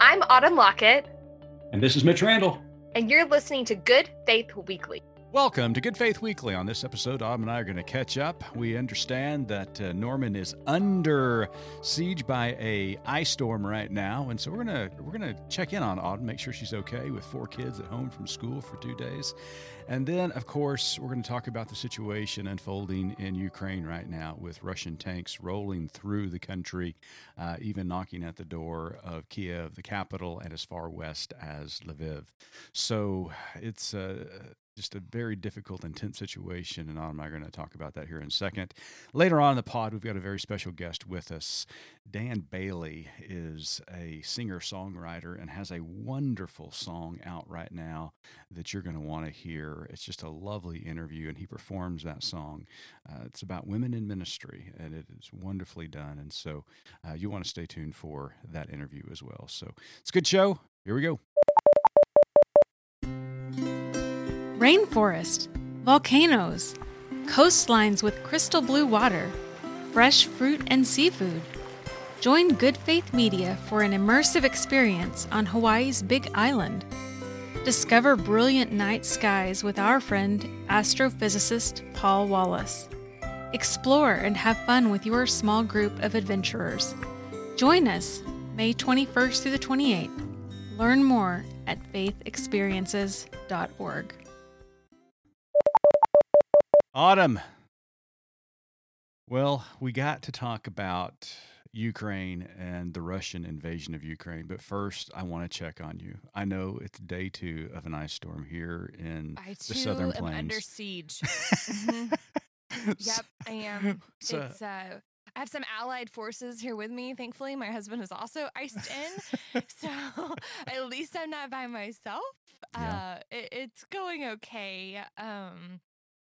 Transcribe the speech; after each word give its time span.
I'm 0.00 0.22
Autumn 0.28 0.56
Lockett, 0.56 1.06
And 1.72 1.82
this 1.82 1.94
is 1.96 2.04
Mitch 2.04 2.22
Randall. 2.22 2.58
and 2.94 3.10
you're 3.10 3.26
listening 3.26 3.64
to 3.66 3.74
Good 3.74 4.08
Faith 4.26 4.54
Weekly. 4.66 5.02
Welcome 5.32 5.74
to 5.74 5.80
Good 5.80 5.96
Faith 5.96 6.20
Weekly. 6.20 6.56
On 6.56 6.66
this 6.66 6.82
episode, 6.82 7.22
Autumn 7.22 7.42
and 7.42 7.52
I 7.52 7.60
are 7.60 7.64
going 7.64 7.76
to 7.76 7.84
catch 7.84 8.18
up. 8.18 8.42
We 8.56 8.76
understand 8.76 9.46
that 9.46 9.80
uh, 9.80 9.92
Norman 9.92 10.34
is 10.34 10.56
under 10.66 11.48
siege 11.82 12.26
by 12.26 12.56
a 12.58 12.98
ice 13.06 13.30
storm 13.30 13.64
right 13.64 13.92
now, 13.92 14.30
and 14.30 14.40
so 14.40 14.50
we're 14.50 14.64
gonna 14.64 14.90
we're 14.98 15.12
gonna 15.12 15.36
check 15.48 15.72
in 15.72 15.84
on 15.84 16.00
Autumn, 16.00 16.26
make 16.26 16.40
sure 16.40 16.52
she's 16.52 16.74
okay 16.74 17.12
with 17.12 17.24
four 17.24 17.46
kids 17.46 17.78
at 17.78 17.86
home 17.86 18.10
from 18.10 18.26
school 18.26 18.60
for 18.60 18.76
two 18.78 18.96
days, 18.96 19.32
and 19.86 20.04
then 20.04 20.32
of 20.32 20.46
course 20.46 20.98
we're 20.98 21.06
going 21.06 21.22
to 21.22 21.28
talk 21.28 21.46
about 21.46 21.68
the 21.68 21.76
situation 21.76 22.48
unfolding 22.48 23.14
in 23.20 23.36
Ukraine 23.36 23.84
right 23.84 24.10
now 24.10 24.36
with 24.36 24.60
Russian 24.64 24.96
tanks 24.96 25.40
rolling 25.40 25.86
through 25.86 26.30
the 26.30 26.40
country, 26.40 26.96
uh, 27.38 27.54
even 27.60 27.86
knocking 27.86 28.24
at 28.24 28.34
the 28.34 28.44
door 28.44 28.98
of 29.04 29.28
Kiev, 29.28 29.76
the 29.76 29.82
capital, 29.82 30.40
and 30.40 30.52
as 30.52 30.64
far 30.64 30.90
west 30.90 31.32
as 31.40 31.78
Lviv. 31.86 32.24
So 32.72 33.30
it's 33.54 33.94
uh, 33.94 34.24
just 34.80 34.94
a 34.94 35.00
very 35.00 35.36
difficult, 35.36 35.84
intense 35.84 36.16
situation. 36.16 36.88
And 36.88 36.98
Autumn 36.98 37.18
and 37.18 37.20
I 37.20 37.26
are 37.26 37.30
going 37.30 37.44
to 37.44 37.50
talk 37.50 37.74
about 37.74 37.92
that 37.94 38.08
here 38.08 38.18
in 38.18 38.28
a 38.28 38.30
second. 38.30 38.72
Later 39.12 39.38
on 39.38 39.50
in 39.50 39.56
the 39.56 39.62
pod, 39.62 39.92
we've 39.92 40.00
got 40.00 40.16
a 40.16 40.20
very 40.20 40.40
special 40.40 40.72
guest 40.72 41.06
with 41.06 41.30
us. 41.30 41.66
Dan 42.10 42.46
Bailey 42.50 43.08
is 43.22 43.82
a 43.92 44.22
singer 44.22 44.58
songwriter 44.58 45.38
and 45.38 45.50
has 45.50 45.70
a 45.70 45.80
wonderful 45.80 46.72
song 46.72 47.20
out 47.26 47.44
right 47.46 47.70
now 47.70 48.14
that 48.50 48.72
you're 48.72 48.80
going 48.82 48.96
to 48.96 49.00
want 49.02 49.26
to 49.26 49.30
hear. 49.30 49.86
It's 49.90 50.02
just 50.02 50.22
a 50.22 50.30
lovely 50.30 50.78
interview, 50.78 51.28
and 51.28 51.36
he 51.36 51.46
performs 51.46 52.02
that 52.04 52.22
song. 52.22 52.66
Uh, 53.06 53.24
it's 53.26 53.42
about 53.42 53.66
women 53.66 53.92
in 53.92 54.08
ministry, 54.08 54.72
and 54.78 54.94
it 54.94 55.04
is 55.18 55.28
wonderfully 55.30 55.88
done. 55.88 56.18
And 56.18 56.32
so 56.32 56.64
uh, 57.06 57.12
you 57.12 57.28
want 57.28 57.44
to 57.44 57.50
stay 57.50 57.66
tuned 57.66 57.94
for 57.94 58.34
that 58.50 58.70
interview 58.70 59.02
as 59.12 59.22
well. 59.22 59.44
So 59.46 59.74
it's 60.00 60.08
a 60.08 60.12
good 60.14 60.26
show. 60.26 60.58
Here 60.86 60.94
we 60.94 61.02
go. 61.02 61.20
Rainforest, 64.60 65.48
volcanoes, 65.84 66.74
coastlines 67.24 68.02
with 68.02 68.22
crystal 68.22 68.60
blue 68.60 68.84
water, 68.84 69.30
fresh 69.92 70.26
fruit 70.26 70.60
and 70.66 70.86
seafood. 70.86 71.40
Join 72.20 72.52
Good 72.52 72.76
Faith 72.76 73.14
Media 73.14 73.56
for 73.70 73.80
an 73.80 73.92
immersive 73.92 74.44
experience 74.44 75.26
on 75.32 75.46
Hawaii's 75.46 76.02
Big 76.02 76.30
Island. 76.34 76.84
Discover 77.64 78.16
brilliant 78.16 78.70
night 78.70 79.06
skies 79.06 79.64
with 79.64 79.78
our 79.78 79.98
friend, 79.98 80.46
astrophysicist 80.68 81.80
Paul 81.94 82.28
Wallace. 82.28 82.86
Explore 83.54 84.12
and 84.12 84.36
have 84.36 84.58
fun 84.66 84.90
with 84.90 85.06
your 85.06 85.26
small 85.26 85.62
group 85.62 86.02
of 86.02 86.14
adventurers. 86.14 86.94
Join 87.56 87.88
us 87.88 88.20
May 88.56 88.74
21st 88.74 89.40
through 89.40 89.52
the 89.52 89.58
28th. 89.58 90.36
Learn 90.76 91.02
more 91.02 91.46
at 91.66 91.78
faithexperiences.org. 91.94 94.12
Autumn. 96.94 97.40
Well, 99.28 99.64
we 99.78 99.92
got 99.92 100.22
to 100.22 100.32
talk 100.32 100.66
about 100.66 101.32
Ukraine 101.72 102.48
and 102.58 102.92
the 102.94 103.00
Russian 103.02 103.44
invasion 103.44 103.94
of 103.94 104.02
Ukraine, 104.02 104.46
but 104.48 104.60
first 104.60 105.10
I 105.14 105.22
want 105.22 105.48
to 105.48 105.58
check 105.58 105.80
on 105.80 106.00
you. 106.00 106.18
I 106.34 106.44
know 106.44 106.78
it's 106.82 106.98
day 106.98 107.28
two 107.28 107.70
of 107.74 107.86
an 107.86 107.94
ice 107.94 108.12
storm 108.12 108.44
here 108.44 108.92
in 108.98 109.36
I 109.38 109.54
the 109.54 109.74
southern 109.74 110.06
am 110.12 110.12
plains. 110.14 110.38
under 110.38 110.60
siege. 110.60 111.20
Mhm. 112.70 112.96
Yep, 112.98 113.26
I 113.48 113.50
am. 113.52 114.00
So- 114.20 114.38
it's 114.42 114.62
uh 114.62 115.00
I 115.36 115.38
have 115.38 115.48
some 115.48 115.64
allied 115.80 116.10
forces 116.10 116.60
here 116.60 116.74
with 116.74 116.90
me. 116.90 117.14
Thankfully, 117.14 117.54
my 117.54 117.66
husband 117.70 118.02
is 118.02 118.10
also 118.10 118.48
iced 118.56 118.76
in, 119.54 119.62
so 119.68 119.88
at 120.66 120.86
least 120.88 121.16
I'm 121.16 121.30
not 121.30 121.50
by 121.50 121.68
myself. 121.68 122.24
Yeah. 122.76 122.90
Uh, 122.90 123.20
it, 123.30 123.48
it's 123.52 123.84
going 123.92 124.24
okay. 124.24 125.00
Um, 125.16 125.80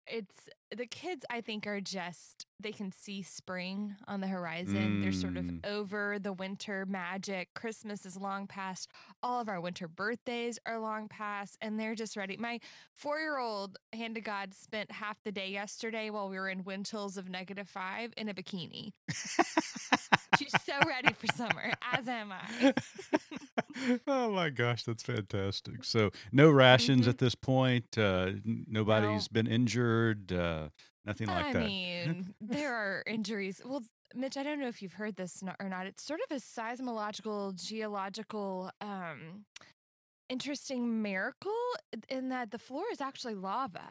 it's 0.08 0.50
the 0.76 0.86
kids. 0.86 1.26
I 1.30 1.42
think 1.42 1.68
are 1.68 1.82
just 1.82 2.46
they 2.60 2.72
can 2.72 2.92
see 2.92 3.24
spring 3.24 3.96
on 4.08 4.22
the 4.22 4.28
horizon. 4.28 5.02
They're 5.02 5.12
sort 5.12 5.36
of 5.38 5.46
Mm. 5.46 5.66
over 5.66 6.20
the 6.20 6.32
winter 6.32 6.86
magic. 6.86 7.54
Christmas 7.56 8.06
is 8.06 8.16
long 8.18 8.46
past. 8.48 8.90
All 9.24 9.42
of 9.42 9.50
our 9.50 9.60
winter 9.60 9.88
birthdays 9.88 10.60
are 10.68 10.78
long 10.80 11.08
past, 11.08 11.58
and 11.62 11.80
they're 11.80 11.96
just 11.96 12.16
ready. 12.16 12.38
My 12.38 12.60
four 12.94 13.20
year 13.20 13.38
old, 13.40 13.78
hand 13.94 14.14
to 14.16 14.22
God, 14.22 14.54
spent 14.54 14.92
half 14.92 15.18
the 15.24 15.32
day 15.32 15.50
yesterday 15.50 16.10
while 16.12 16.30
we 16.30 16.38
were 16.38 16.50
in 16.50 16.64
wind 16.64 16.86
chills 16.86 17.18
of 17.18 17.30
negative 17.30 17.68
five 17.68 18.14
in 18.16 18.30
a 18.30 18.34
bikini. 18.34 18.92
She's 20.38 20.54
so 20.64 20.74
ready 20.88 21.14
for 21.14 21.28
summer, 21.36 21.72
as 21.92 22.08
am 22.08 22.32
I. 22.32 22.74
oh 24.08 24.32
my 24.32 24.50
gosh, 24.50 24.84
that's 24.84 25.04
fantastic. 25.04 25.84
So, 25.84 26.12
no 26.32 26.50
rations 26.52 27.06
Mhm. 27.06 27.10
at 27.10 27.18
this 27.18 27.36
point. 27.36 27.98
Uh, 27.98 28.32
nobody's 28.46 29.28
been 29.28 29.48
injured. 29.48 30.32
Uh, 30.32 30.61
nothing 31.06 31.28
like 31.28 31.46
I 31.48 31.54
that. 31.54 31.62
I 31.64 31.66
mean, 31.68 32.34
there 32.42 32.74
are 32.74 33.04
injuries. 33.08 33.62
Well, 33.64 33.82
Mitch, 34.14 34.38
I 34.38 34.44
don't 34.44 34.60
know 34.60 34.68
if 34.68 34.82
you've 34.82 34.94
heard 34.94 35.16
this 35.16 35.42
or 35.60 35.70
not. 35.70 35.86
It's 35.88 36.04
sort 36.04 36.20
of 36.30 36.36
a 36.36 36.40
seismological, 36.40 37.56
geological, 37.56 38.72
um, 38.82 39.46
interesting 40.30 41.02
miracle 41.02 41.52
in 42.08 42.30
that 42.30 42.52
the 42.52 42.58
floor 42.58 42.84
is 42.92 43.02
actually 43.02 43.36
lava. 43.36 43.82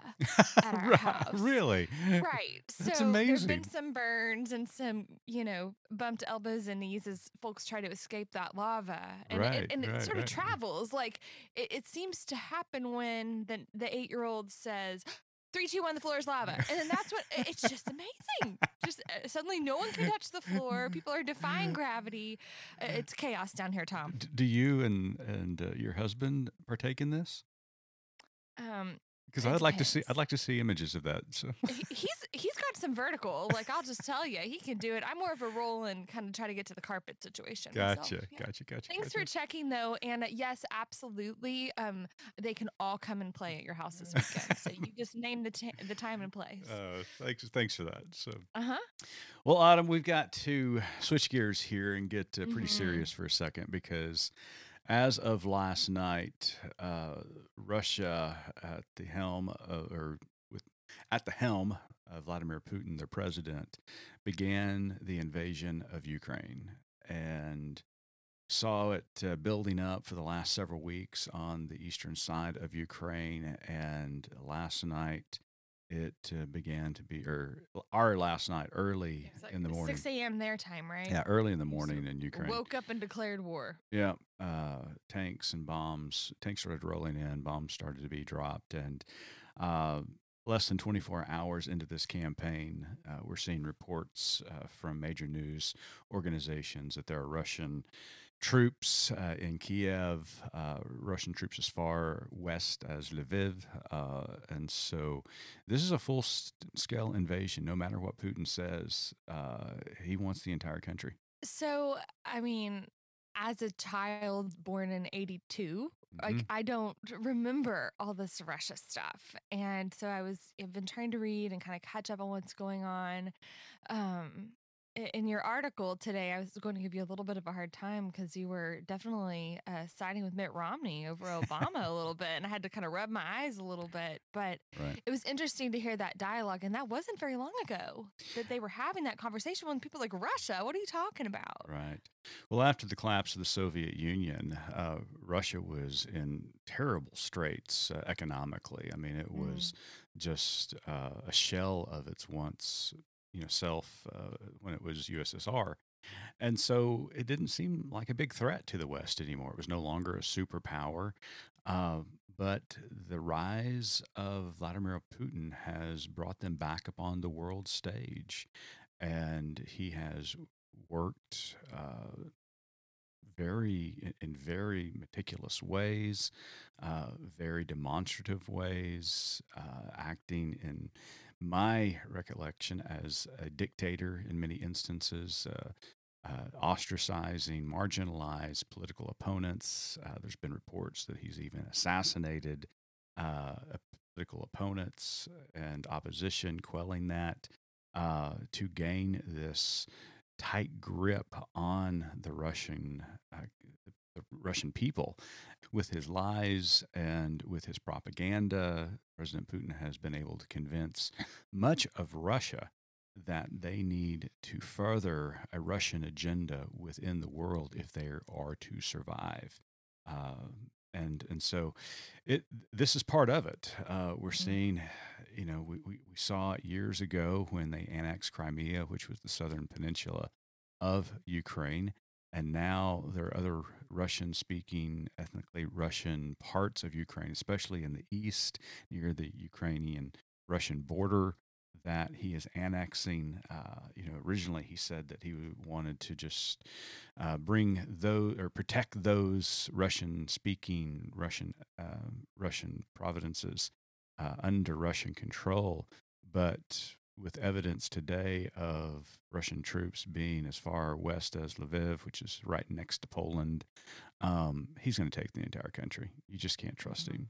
at 0.62 0.74
our 0.74 0.90
Right, 0.90 0.98
house. 0.98 1.38
Really? 1.38 1.88
Right. 2.08 2.62
That's 2.78 2.98
so 2.98 3.12
there've 3.12 3.46
been 3.46 3.64
some 3.64 3.92
burns 3.92 4.52
and 4.52 4.68
some, 4.68 5.06
you 5.26 5.44
know, 5.44 5.74
bumped 5.90 6.24
elbows 6.26 6.66
and 6.66 6.80
knees 6.80 7.06
as 7.06 7.30
folks 7.42 7.66
try 7.66 7.80
to 7.82 7.90
escape 7.90 8.32
that 8.32 8.56
lava. 8.56 9.00
And 9.28 9.40
Right, 9.40 9.62
it, 9.64 9.72
and 9.72 9.84
it 9.84 10.02
sort 10.02 10.16
right. 10.16 10.24
of 10.24 10.30
travels. 10.30 10.92
Like 10.92 11.20
it, 11.56 11.68
it 11.72 11.86
seems 11.86 12.24
to 12.26 12.36
happen 12.36 12.92
when 12.94 13.44
the 13.46 13.66
the 13.74 13.94
eight 13.94 14.10
year 14.10 14.24
old 14.24 14.50
says, 14.50 15.04
Three, 15.52 15.66
two, 15.66 15.82
one, 15.82 15.94
the 15.96 16.00
floor 16.00 16.16
is 16.18 16.26
lava. 16.26 16.52
And 16.52 16.78
then 16.78 16.88
that's 16.88 17.12
what 17.12 17.24
it's 17.36 17.60
just 17.62 17.88
amazing. 17.88 18.58
Just 18.84 19.02
uh, 19.08 19.26
suddenly 19.26 19.58
no 19.60 19.76
one 19.76 19.90
can 19.92 20.08
touch 20.10 20.30
the 20.30 20.40
floor. 20.40 20.88
People 20.92 21.12
are 21.12 21.22
defying 21.24 21.72
gravity. 21.72 22.38
Uh, 22.80 22.86
It's 22.88 23.12
chaos 23.12 23.52
down 23.52 23.72
here, 23.72 23.84
Tom. 23.84 24.14
D- 24.16 24.28
do 24.34 24.44
you 24.44 24.80
and 24.82 25.18
and 25.20 25.60
uh, 25.60 25.66
your 25.76 25.94
husband 25.94 26.50
partake 26.66 27.00
in 27.00 27.10
this? 27.10 27.42
Um, 28.58 29.00
Because 29.30 29.46
I'd 29.46 29.60
like 29.60 29.76
to 29.78 29.84
see. 29.84 30.02
I'd 30.08 30.16
like 30.16 30.28
to 30.28 30.36
see 30.38 30.58
images 30.60 30.94
of 30.94 31.02
that. 31.04 31.22
So 31.30 31.48
he's 31.90 32.08
he's 32.32 32.54
got 32.54 32.76
some 32.76 32.94
vertical. 32.94 33.50
Like 33.54 33.70
I'll 33.70 33.82
just 33.82 34.04
tell 34.04 34.26
you, 34.26 34.38
he 34.40 34.58
can 34.58 34.78
do 34.78 34.94
it. 34.94 35.02
I'm 35.08 35.18
more 35.18 35.32
of 35.32 35.42
a 35.42 35.48
roll 35.48 35.84
and 35.84 36.06
kind 36.08 36.26
of 36.26 36.32
try 36.32 36.46
to 36.46 36.54
get 36.54 36.66
to 36.66 36.74
the 36.74 36.80
carpet 36.80 37.22
situation. 37.22 37.72
gotcha, 37.74 38.22
Yeah. 38.30 38.38
gotcha, 38.46 38.64
gotcha. 38.64 38.88
Thanks 38.88 39.12
for 39.12 39.24
checking 39.24 39.68
though, 39.68 39.96
and 40.02 40.24
uh, 40.24 40.26
yes, 40.30 40.64
absolutely. 40.70 41.72
Um, 41.78 42.06
they 42.40 42.54
can 42.54 42.68
all 42.78 42.98
come 42.98 43.20
and 43.20 43.32
play 43.34 43.56
at 43.56 43.62
your 43.64 43.74
house 43.74 43.96
this 43.96 44.12
weekend. 44.14 44.58
so 44.58 44.70
you 44.70 44.92
just 44.98 45.14
name 45.16 45.42
the 45.42 45.50
ta- 45.50 45.70
the 45.88 45.94
time 45.94 46.22
and 46.22 46.32
place. 46.32 46.68
Uh, 46.70 47.02
thanks, 47.18 47.48
thanks 47.50 47.74
for 47.74 47.84
that. 47.84 48.02
So, 48.10 48.32
Uh 48.54 48.62
huh. 48.62 48.78
well, 49.44 49.56
Autumn, 49.56 49.86
we've 49.86 50.04
got 50.04 50.32
to 50.32 50.82
switch 51.00 51.30
gears 51.30 51.60
here 51.60 51.94
and 51.94 52.08
get 52.08 52.38
uh, 52.38 52.46
pretty 52.46 52.66
Mhm. 52.68 52.70
serious 52.70 53.10
for 53.10 53.24
a 53.24 53.30
second 53.30 53.70
because, 53.70 54.32
as 54.90 55.18
of 55.18 55.46
last 55.46 55.88
night, 55.88 56.56
uh, 56.80 57.22
Russia 57.56 58.36
at 58.60 58.82
the 58.96 59.04
helm, 59.04 59.48
of, 59.48 59.92
or 59.92 60.18
with 60.50 60.64
at 61.12 61.24
the 61.24 61.30
helm 61.30 61.78
of 62.12 62.24
Vladimir 62.24 62.60
Putin, 62.60 62.98
their 62.98 63.06
president, 63.06 63.78
began 64.24 64.98
the 65.00 65.18
invasion 65.18 65.84
of 65.92 66.08
Ukraine 66.08 66.72
and 67.08 67.82
saw 68.48 68.90
it 68.90 69.04
uh, 69.24 69.36
building 69.36 69.78
up 69.78 70.04
for 70.04 70.16
the 70.16 70.22
last 70.22 70.52
several 70.52 70.80
weeks 70.80 71.28
on 71.32 71.68
the 71.68 71.76
eastern 71.76 72.16
side 72.16 72.56
of 72.56 72.74
Ukraine. 72.74 73.58
And 73.68 74.26
last 74.44 74.84
night, 74.84 75.38
it 75.90 76.14
uh, 76.32 76.46
began 76.46 76.94
to 76.94 77.02
be, 77.02 77.24
or 77.26 77.64
our 77.92 78.16
last 78.16 78.48
night, 78.48 78.68
early 78.72 79.32
like 79.42 79.52
in 79.52 79.62
the 79.62 79.68
morning. 79.68 79.96
Six 79.96 80.06
a.m. 80.06 80.38
their 80.38 80.56
time, 80.56 80.90
right? 80.90 81.10
Yeah, 81.10 81.22
early 81.26 81.52
in 81.52 81.58
the 81.58 81.64
morning 81.64 82.06
in 82.06 82.20
Ukraine. 82.20 82.48
Woke 82.48 82.74
up 82.74 82.84
and 82.88 83.00
declared 83.00 83.44
war. 83.44 83.78
Yeah, 83.90 84.14
uh, 84.38 84.84
tanks 85.08 85.52
and 85.52 85.66
bombs. 85.66 86.32
Tanks 86.40 86.62
started 86.62 86.84
rolling 86.84 87.16
in. 87.16 87.40
Bombs 87.40 87.72
started 87.72 88.02
to 88.02 88.08
be 88.08 88.24
dropped, 88.24 88.72
and 88.72 89.04
uh, 89.58 90.02
less 90.46 90.68
than 90.68 90.78
24 90.78 91.26
hours 91.28 91.66
into 91.66 91.86
this 91.86 92.06
campaign, 92.06 92.86
uh, 93.08 93.18
we're 93.22 93.36
seeing 93.36 93.62
reports 93.62 94.42
uh, 94.48 94.66
from 94.68 95.00
major 95.00 95.26
news 95.26 95.74
organizations 96.12 96.94
that 96.94 97.06
there 97.06 97.18
are 97.18 97.28
Russian 97.28 97.84
troops 98.40 99.10
uh, 99.12 99.34
in 99.38 99.58
Kiev, 99.58 100.42
uh, 100.54 100.78
Russian 100.84 101.32
troops 101.32 101.58
as 101.58 101.68
far 101.68 102.26
west 102.30 102.84
as 102.88 103.10
Lviv, 103.10 103.64
uh, 103.90 104.36
and 104.48 104.70
so 104.70 105.22
this 105.66 105.82
is 105.82 105.90
a 105.90 105.98
full-scale 105.98 107.12
invasion. 107.14 107.64
No 107.64 107.76
matter 107.76 107.98
what 107.98 108.16
Putin 108.16 108.46
says, 108.46 109.12
uh, 109.28 109.70
he 110.04 110.16
wants 110.16 110.42
the 110.42 110.52
entire 110.52 110.80
country. 110.80 111.14
So, 111.44 111.96
I 112.24 112.40
mean, 112.40 112.86
as 113.36 113.62
a 113.62 113.70
child 113.72 114.52
born 114.62 114.90
in 114.90 115.08
82, 115.12 115.92
like 116.22 116.34
Mhm. 116.36 116.46
I 116.50 116.62
don't 116.62 116.96
remember 117.20 117.92
all 118.00 118.14
this 118.14 118.40
Russia 118.40 118.76
stuff. 118.76 119.34
And 119.52 119.94
so 119.94 120.08
I 120.08 120.22
was 120.22 120.38
I've 120.60 120.72
been 120.72 120.84
trying 120.86 121.12
to 121.12 121.18
read 121.18 121.52
and 121.52 121.60
kind 121.62 121.76
of 121.76 121.82
catch 121.82 122.10
up 122.10 122.20
on 122.20 122.28
what's 122.28 122.52
going 122.52 122.82
on. 122.84 123.32
Um 123.88 124.52
in 124.96 125.28
your 125.28 125.40
article 125.40 125.96
today, 125.96 126.32
I 126.32 126.40
was 126.40 126.50
going 126.60 126.74
to 126.74 126.80
give 126.80 126.94
you 126.94 127.02
a 127.02 127.08
little 127.08 127.24
bit 127.24 127.36
of 127.36 127.46
a 127.46 127.52
hard 127.52 127.72
time 127.72 128.08
because 128.08 128.36
you 128.36 128.48
were 128.48 128.80
definitely 128.86 129.58
uh, 129.66 129.86
siding 129.96 130.24
with 130.24 130.34
Mitt 130.34 130.52
Romney 130.52 131.06
over 131.06 131.24
Obama 131.42 131.86
a 131.86 131.92
little 131.92 132.14
bit, 132.14 132.28
and 132.36 132.44
I 132.44 132.48
had 132.48 132.62
to 132.64 132.68
kind 132.68 132.84
of 132.84 132.92
rub 132.92 133.08
my 133.10 133.22
eyes 133.24 133.58
a 133.58 133.64
little 133.64 133.88
bit. 133.88 134.20
But 134.32 134.58
Right. 134.78 135.00
it 135.06 135.10
was 135.10 135.24
interesting 135.24 135.72
to 135.72 135.78
hear 135.78 135.96
that 135.96 136.18
dialogue, 136.18 136.64
and 136.64 136.74
that 136.74 136.88
wasn't 136.88 137.18
very 137.20 137.36
long 137.36 137.52
ago 137.64 138.06
that 138.34 138.48
they 138.48 138.58
were 138.60 138.68
having 138.68 139.04
that 139.04 139.18
conversation 139.18 139.68
with 139.68 139.80
people 139.80 140.00
like 140.00 140.12
Russia. 140.12 140.60
What 140.62 140.74
are 140.74 140.78
you 140.78 140.86
talking 140.86 141.26
about? 141.26 141.68
Right. 141.68 141.98
Well, 142.50 142.62
after 142.62 142.86
the 142.86 142.96
collapse 142.96 143.34
of 143.34 143.38
the 143.38 143.44
Soviet 143.46 143.96
Union, 143.96 144.58
uh, 144.74 144.98
Russia 145.22 145.60
was 145.60 146.06
in 146.12 146.48
terrible 146.66 147.12
straits 147.14 147.90
uh, 147.90 148.02
economically. 148.06 148.90
I 148.92 148.96
mean, 148.96 149.16
it 149.16 149.30
Mm. 149.32 149.54
was 149.54 149.72
just 150.16 150.74
uh, 150.88 151.10
a 151.26 151.32
shell 151.32 151.88
of 151.90 152.06
its 152.08 152.28
once, 152.28 152.92
you 153.32 153.40
know, 153.40 153.48
self 153.48 154.06
uh, 154.12 154.36
when 154.60 154.74
it 154.74 154.82
was 154.82 155.08
USSR. 155.08 155.74
And 156.38 156.58
so 156.58 157.10
it 157.14 157.26
didn't 157.26 157.48
seem 157.48 157.88
like 157.90 158.08
a 158.08 158.14
big 158.14 158.32
threat 158.32 158.66
to 158.68 158.78
the 158.78 158.86
West 158.86 159.20
anymore. 159.20 159.50
It 159.50 159.58
was 159.58 159.68
no 159.68 159.80
longer 159.80 160.16
a 160.16 160.20
superpower. 160.20 161.12
Uh, 161.66 162.00
but 162.36 162.78
the 163.08 163.20
rise 163.20 164.02
of 164.16 164.54
Vladimir 164.58 165.02
Putin 165.14 165.52
has 165.66 166.06
brought 166.06 166.40
them 166.40 166.54
back 166.54 166.88
upon 166.88 167.20
the 167.20 167.28
world 167.28 167.68
stage. 167.68 168.48
And 168.98 169.62
he 169.66 169.90
has 169.90 170.36
worked 170.88 171.56
uh, 171.72 172.30
very 173.36 174.14
in- 174.20 174.34
very 174.34 174.92
meticulous 174.98 175.62
ways, 175.62 176.30
uh, 176.82 177.10
very 177.38 177.64
demonstrative 177.64 178.48
ways, 178.48 179.42
uh, 179.56 179.90
acting 179.96 180.58
in 180.62 180.90
my 181.40 181.98
recollection 182.08 182.82
as 182.86 183.26
a 183.38 183.50
dictator 183.50 184.22
in 184.28 184.40
many 184.40 184.56
instances. 184.56 185.46
Uh, 185.50 185.70
uh, 186.22 186.50
ostracizing 186.62 187.64
marginalized 187.64 188.64
political 188.70 189.08
opponents. 189.08 189.96
Uh, 190.04 190.16
there's 190.20 190.36
been 190.36 190.52
reports 190.52 191.06
that 191.06 191.16
he's 191.16 191.40
even 191.40 191.64
assassinated 191.70 192.66
uh, 193.16 193.54
political 194.14 194.46
opponents 194.52 195.28
and 195.54 195.86
opposition, 195.86 196.60
quelling 196.60 197.08
that 197.08 197.48
uh, 197.94 198.34
to 198.52 198.68
gain 198.68 199.22
this 199.26 199.86
tight 200.38 200.80
grip 200.80 201.34
on 201.54 202.06
the 202.18 202.32
Russian 202.32 203.04
uh, 203.34 203.46
the 204.14 204.22
Russian 204.30 204.72
people 204.72 205.16
with 205.72 205.90
his 205.90 206.08
lies 206.08 206.84
and 206.94 207.42
with 207.46 207.66
his 207.66 207.78
propaganda. 207.78 208.98
President 209.16 209.48
Putin 209.48 209.78
has 209.78 209.98
been 209.98 210.14
able 210.14 210.36
to 210.36 210.46
convince 210.48 211.10
much 211.52 211.86
of 211.96 212.14
Russia 212.14 212.70
that 213.26 213.48
they 213.50 213.82
need 213.82 214.30
to 214.42 214.60
further 214.60 215.40
a 215.52 215.60
Russian 215.60 216.04
agenda 216.04 216.66
within 216.76 217.20
the 217.20 217.28
world 217.28 217.74
if 217.76 217.92
they 217.92 218.08
are 218.28 218.54
to 218.54 218.80
survive. 218.80 219.60
Uh, 220.08 220.48
and 220.92 221.24
and 221.30 221.42
so 221.42 221.74
it 222.26 222.44
this 222.72 222.96
is 222.96 223.02
part 223.02 223.30
of 223.30 223.46
it. 223.46 223.74
Uh, 223.86 224.14
we're 224.16 224.32
seeing, 224.32 224.80
you 225.36 225.44
know, 225.44 225.64
we, 225.66 225.76
we, 225.78 226.00
we 226.08 226.16
saw 226.16 226.52
it 226.52 226.64
years 226.64 227.00
ago 227.00 227.46
when 227.50 227.70
they 227.70 227.88
annexed 227.92 228.32
Crimea, 228.32 228.82
which 228.82 229.08
was 229.08 229.20
the 229.20 229.28
southern 229.28 229.68
peninsula 229.72 230.30
of 230.80 231.12
Ukraine. 231.26 231.92
And 232.32 232.52
now 232.52 233.04
there 233.14 233.26
are 233.26 233.36
other 233.36 233.62
Russian 233.88 234.34
speaking, 234.34 235.08
ethnically 235.18 235.64
Russian 235.64 236.36
parts 236.40 236.82
of 236.82 236.94
Ukraine, 236.94 237.32
especially 237.32 237.82
in 237.82 237.92
the 237.92 238.04
east 238.10 238.58
near 238.90 239.12
the 239.12 239.32
Ukrainian 239.36 240.12
Russian 240.48 240.80
border 240.82 241.36
that 241.84 242.12
he 242.16 242.34
is 242.34 242.46
annexing. 242.54 243.40
Uh, 243.50 243.80
you 243.96 244.04
know, 244.04 244.18
originally 244.24 244.62
he 244.62 244.76
said 244.76 245.08
that 245.08 245.22
he 245.22 245.34
wanted 245.66 245.98
to 246.00 246.14
just 246.14 246.64
uh, 247.20 247.36
bring 247.36 247.84
those 247.88 248.36
or 248.38 248.48
protect 248.48 249.02
those 249.02 249.70
Russian-speaking 249.72 251.12
Russian 251.14 251.54
uh, 251.78 252.10
Russian 252.38 252.84
provinces 252.94 253.70
uh, 254.18 254.34
under 254.42 254.76
Russian 254.76 255.14
control, 255.14 255.86
but 256.30 256.94
with 257.20 257.38
evidence 257.38 257.88
today 257.88 258.48
of 258.56 259.18
Russian 259.30 259.62
troops 259.62 260.04
being 260.04 260.46
as 260.46 260.56
far 260.56 260.96
west 260.96 261.36
as 261.36 261.54
Lviv, 261.54 262.00
which 262.04 262.22
is 262.22 262.40
right 262.44 262.66
next 262.70 263.02
to 263.02 263.08
Poland, 263.08 263.64
um, 264.20 264.68
he's 264.80 264.98
going 264.98 265.10
to 265.10 265.20
take 265.20 265.32
the 265.32 265.42
entire 265.42 265.70
country. 265.72 266.10
You 266.28 266.38
just 266.38 266.58
can't 266.58 266.76
trust 266.78 267.08
Mhm. 267.08 267.12
him. 267.14 267.28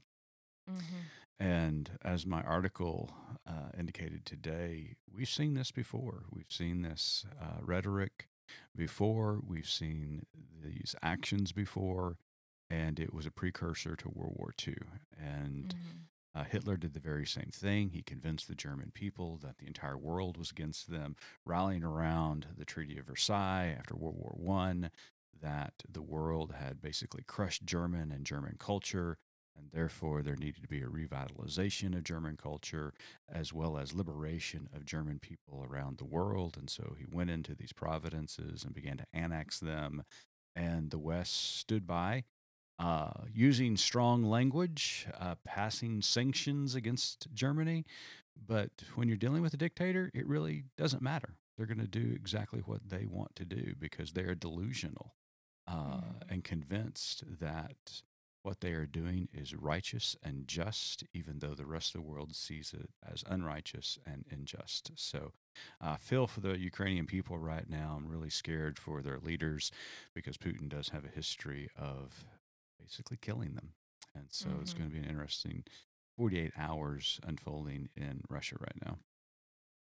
Mm-hmm. 0.71 0.97
And 1.41 1.91
as 2.03 2.27
my 2.27 2.43
article 2.43 3.11
uh, 3.47 3.71
indicated 3.79 4.25
today, 4.27 4.97
we've 5.13 5.29
seen 5.29 5.55
this 5.55 5.71
before. 5.73 6.25
We've 6.31 6.51
seen 6.51 6.83
this 6.83 7.25
uh, 7.41 7.59
rhetoric 7.63 8.29
before. 8.77 9.41
We've 9.47 9.69
seen 9.69 10.27
these 10.63 10.95
actions 11.03 11.53
before. 11.53 12.19
And 12.69 13.01
it 13.01 13.13
was 13.13 13.27
a 13.27 13.31
precursor 13.33 13.97
to 13.97 14.09
World 14.11 14.35
War 14.37 14.53
II. 14.67 14.77
And 15.19 15.75
Mm-hmm. 15.75 15.97
Uh, 16.35 16.45
Hitler 16.45 16.77
did 16.77 16.95
the 16.95 17.01
very 17.01 17.27
same 17.27 17.51
thing. 17.53 17.91
He 17.91 18.03
convinced 18.03 18.47
the 18.47 18.55
German 18.55 18.93
people 18.95 19.39
that 19.43 19.59
the 19.59 19.67
entire 19.67 19.99
world 19.99 20.37
was 20.37 20.51
against 20.51 20.91
them, 20.91 21.17
rallying 21.45 21.83
around 21.83 22.47
the 22.57 22.65
Treaty 22.65 22.99
of 22.99 23.07
Versailles 23.07 23.75
after 23.77 23.97
World 23.97 24.17
War 24.17 24.35
One, 24.37 24.91
that 25.43 25.75
the 25.91 26.03
world 26.03 26.55
had 26.59 26.81
basically 26.81 27.25
crushed 27.27 27.65
German 27.65 28.13
and 28.13 28.25
German 28.25 28.57
culture, 28.59 29.19
and 29.57 29.71
therefore 29.73 30.23
there 30.23 30.37
needed 30.37 30.63
to 30.63 30.69
be 30.69 30.83
a 30.83 30.87
revitalization 30.87 31.97
of 31.97 32.05
German 32.05 32.37
culture 32.37 32.93
as 33.29 33.53
well 33.53 33.77
as 33.77 33.93
liberation 33.93 34.69
of 34.75 34.85
German 34.85 35.19
people 35.19 35.67
around 35.69 35.99
the 35.99 36.05
world. 36.05 36.57
And 36.57 36.71
so 36.71 36.95
he 36.97 37.07
went 37.11 37.31
into 37.31 37.55
these 37.55 37.73
providences 37.73 38.63
and 38.65 38.75
began 38.75 38.99
to 38.99 39.07
annex 39.13 39.59
them, 39.59 40.05
and 40.55 40.91
the 40.91 40.99
West 40.99 41.59
stood 41.59 41.87
by 41.87 42.25
uh, 42.81 43.13
using 43.33 43.77
strong 43.77 44.25
language, 44.25 45.07
uh, 45.21 45.37
passing 45.45 46.03
sanctions 46.03 46.75
against 46.77 47.29
Germany. 47.35 47.87
But 48.49 48.71
when 48.97 49.09
you're 49.09 49.19
dealing 49.19 49.43
with 49.43 49.55
a 49.55 49.59
dictator, 49.59 50.11
it 50.15 50.27
really 50.27 50.65
doesn't 50.79 51.03
matter. 51.03 51.37
They're 51.57 51.67
going 51.67 51.79
to 51.81 51.87
do 51.89 52.13
exactly 52.17 52.61
what 52.61 52.89
they 52.89 53.07
want 53.07 53.37
to 53.37 53.47
do 53.47 53.75
because 53.79 54.13
they 54.13 54.25
are 54.25 54.35
delusional 54.35 55.15
uh, 55.69 56.01
Mhm. 56.01 56.31
and 56.31 56.45
convinced 56.45 57.25
that 57.41 58.03
what 58.43 58.61
they 58.61 58.73
are 58.73 58.87
doing 58.87 59.29
is 59.33 59.55
righteous 59.55 60.17
and 60.23 60.49
just, 60.49 61.05
even 61.13 61.41
though 61.41 61.55
the 61.55 61.67
rest 61.67 61.95
of 61.95 62.01
the 62.03 62.09
world 62.09 62.35
sees 62.35 62.73
it 62.73 62.91
as 63.07 63.23
unrighteous 63.27 63.99
and 64.07 64.25
unjust. 64.31 64.93
So 64.97 65.35
I 65.81 65.97
feel 65.99 66.27
for 66.27 66.41
the 66.41 66.59
Ukrainian 66.59 67.07
people 67.07 67.39
right 67.39 67.69
now. 67.69 67.95
I'm 67.97 68.09
really 68.09 68.31
scared 68.31 68.79
for 68.79 69.03
their 69.03 69.19
leaders 69.21 69.71
because 70.15 70.39
Putin 70.39 70.69
does 70.71 70.89
have 70.91 71.05
a 71.05 71.09
history 71.09 71.69
of 71.77 72.25
basically 72.81 73.17
killing 73.19 73.55
them. 73.55 73.75
And 74.15 74.27
so 74.31 74.49
it's 74.61 74.73
Mhm. 74.73 74.79
going 74.79 74.91
to 74.91 74.95
be 74.95 75.03
an 75.03 75.09
interesting 75.09 75.65
48 76.17 76.53
hours 76.57 77.21
unfolding 77.23 77.89
in 77.97 78.23
Russia 78.29 78.57
right 78.61 78.77
now. 78.85 78.99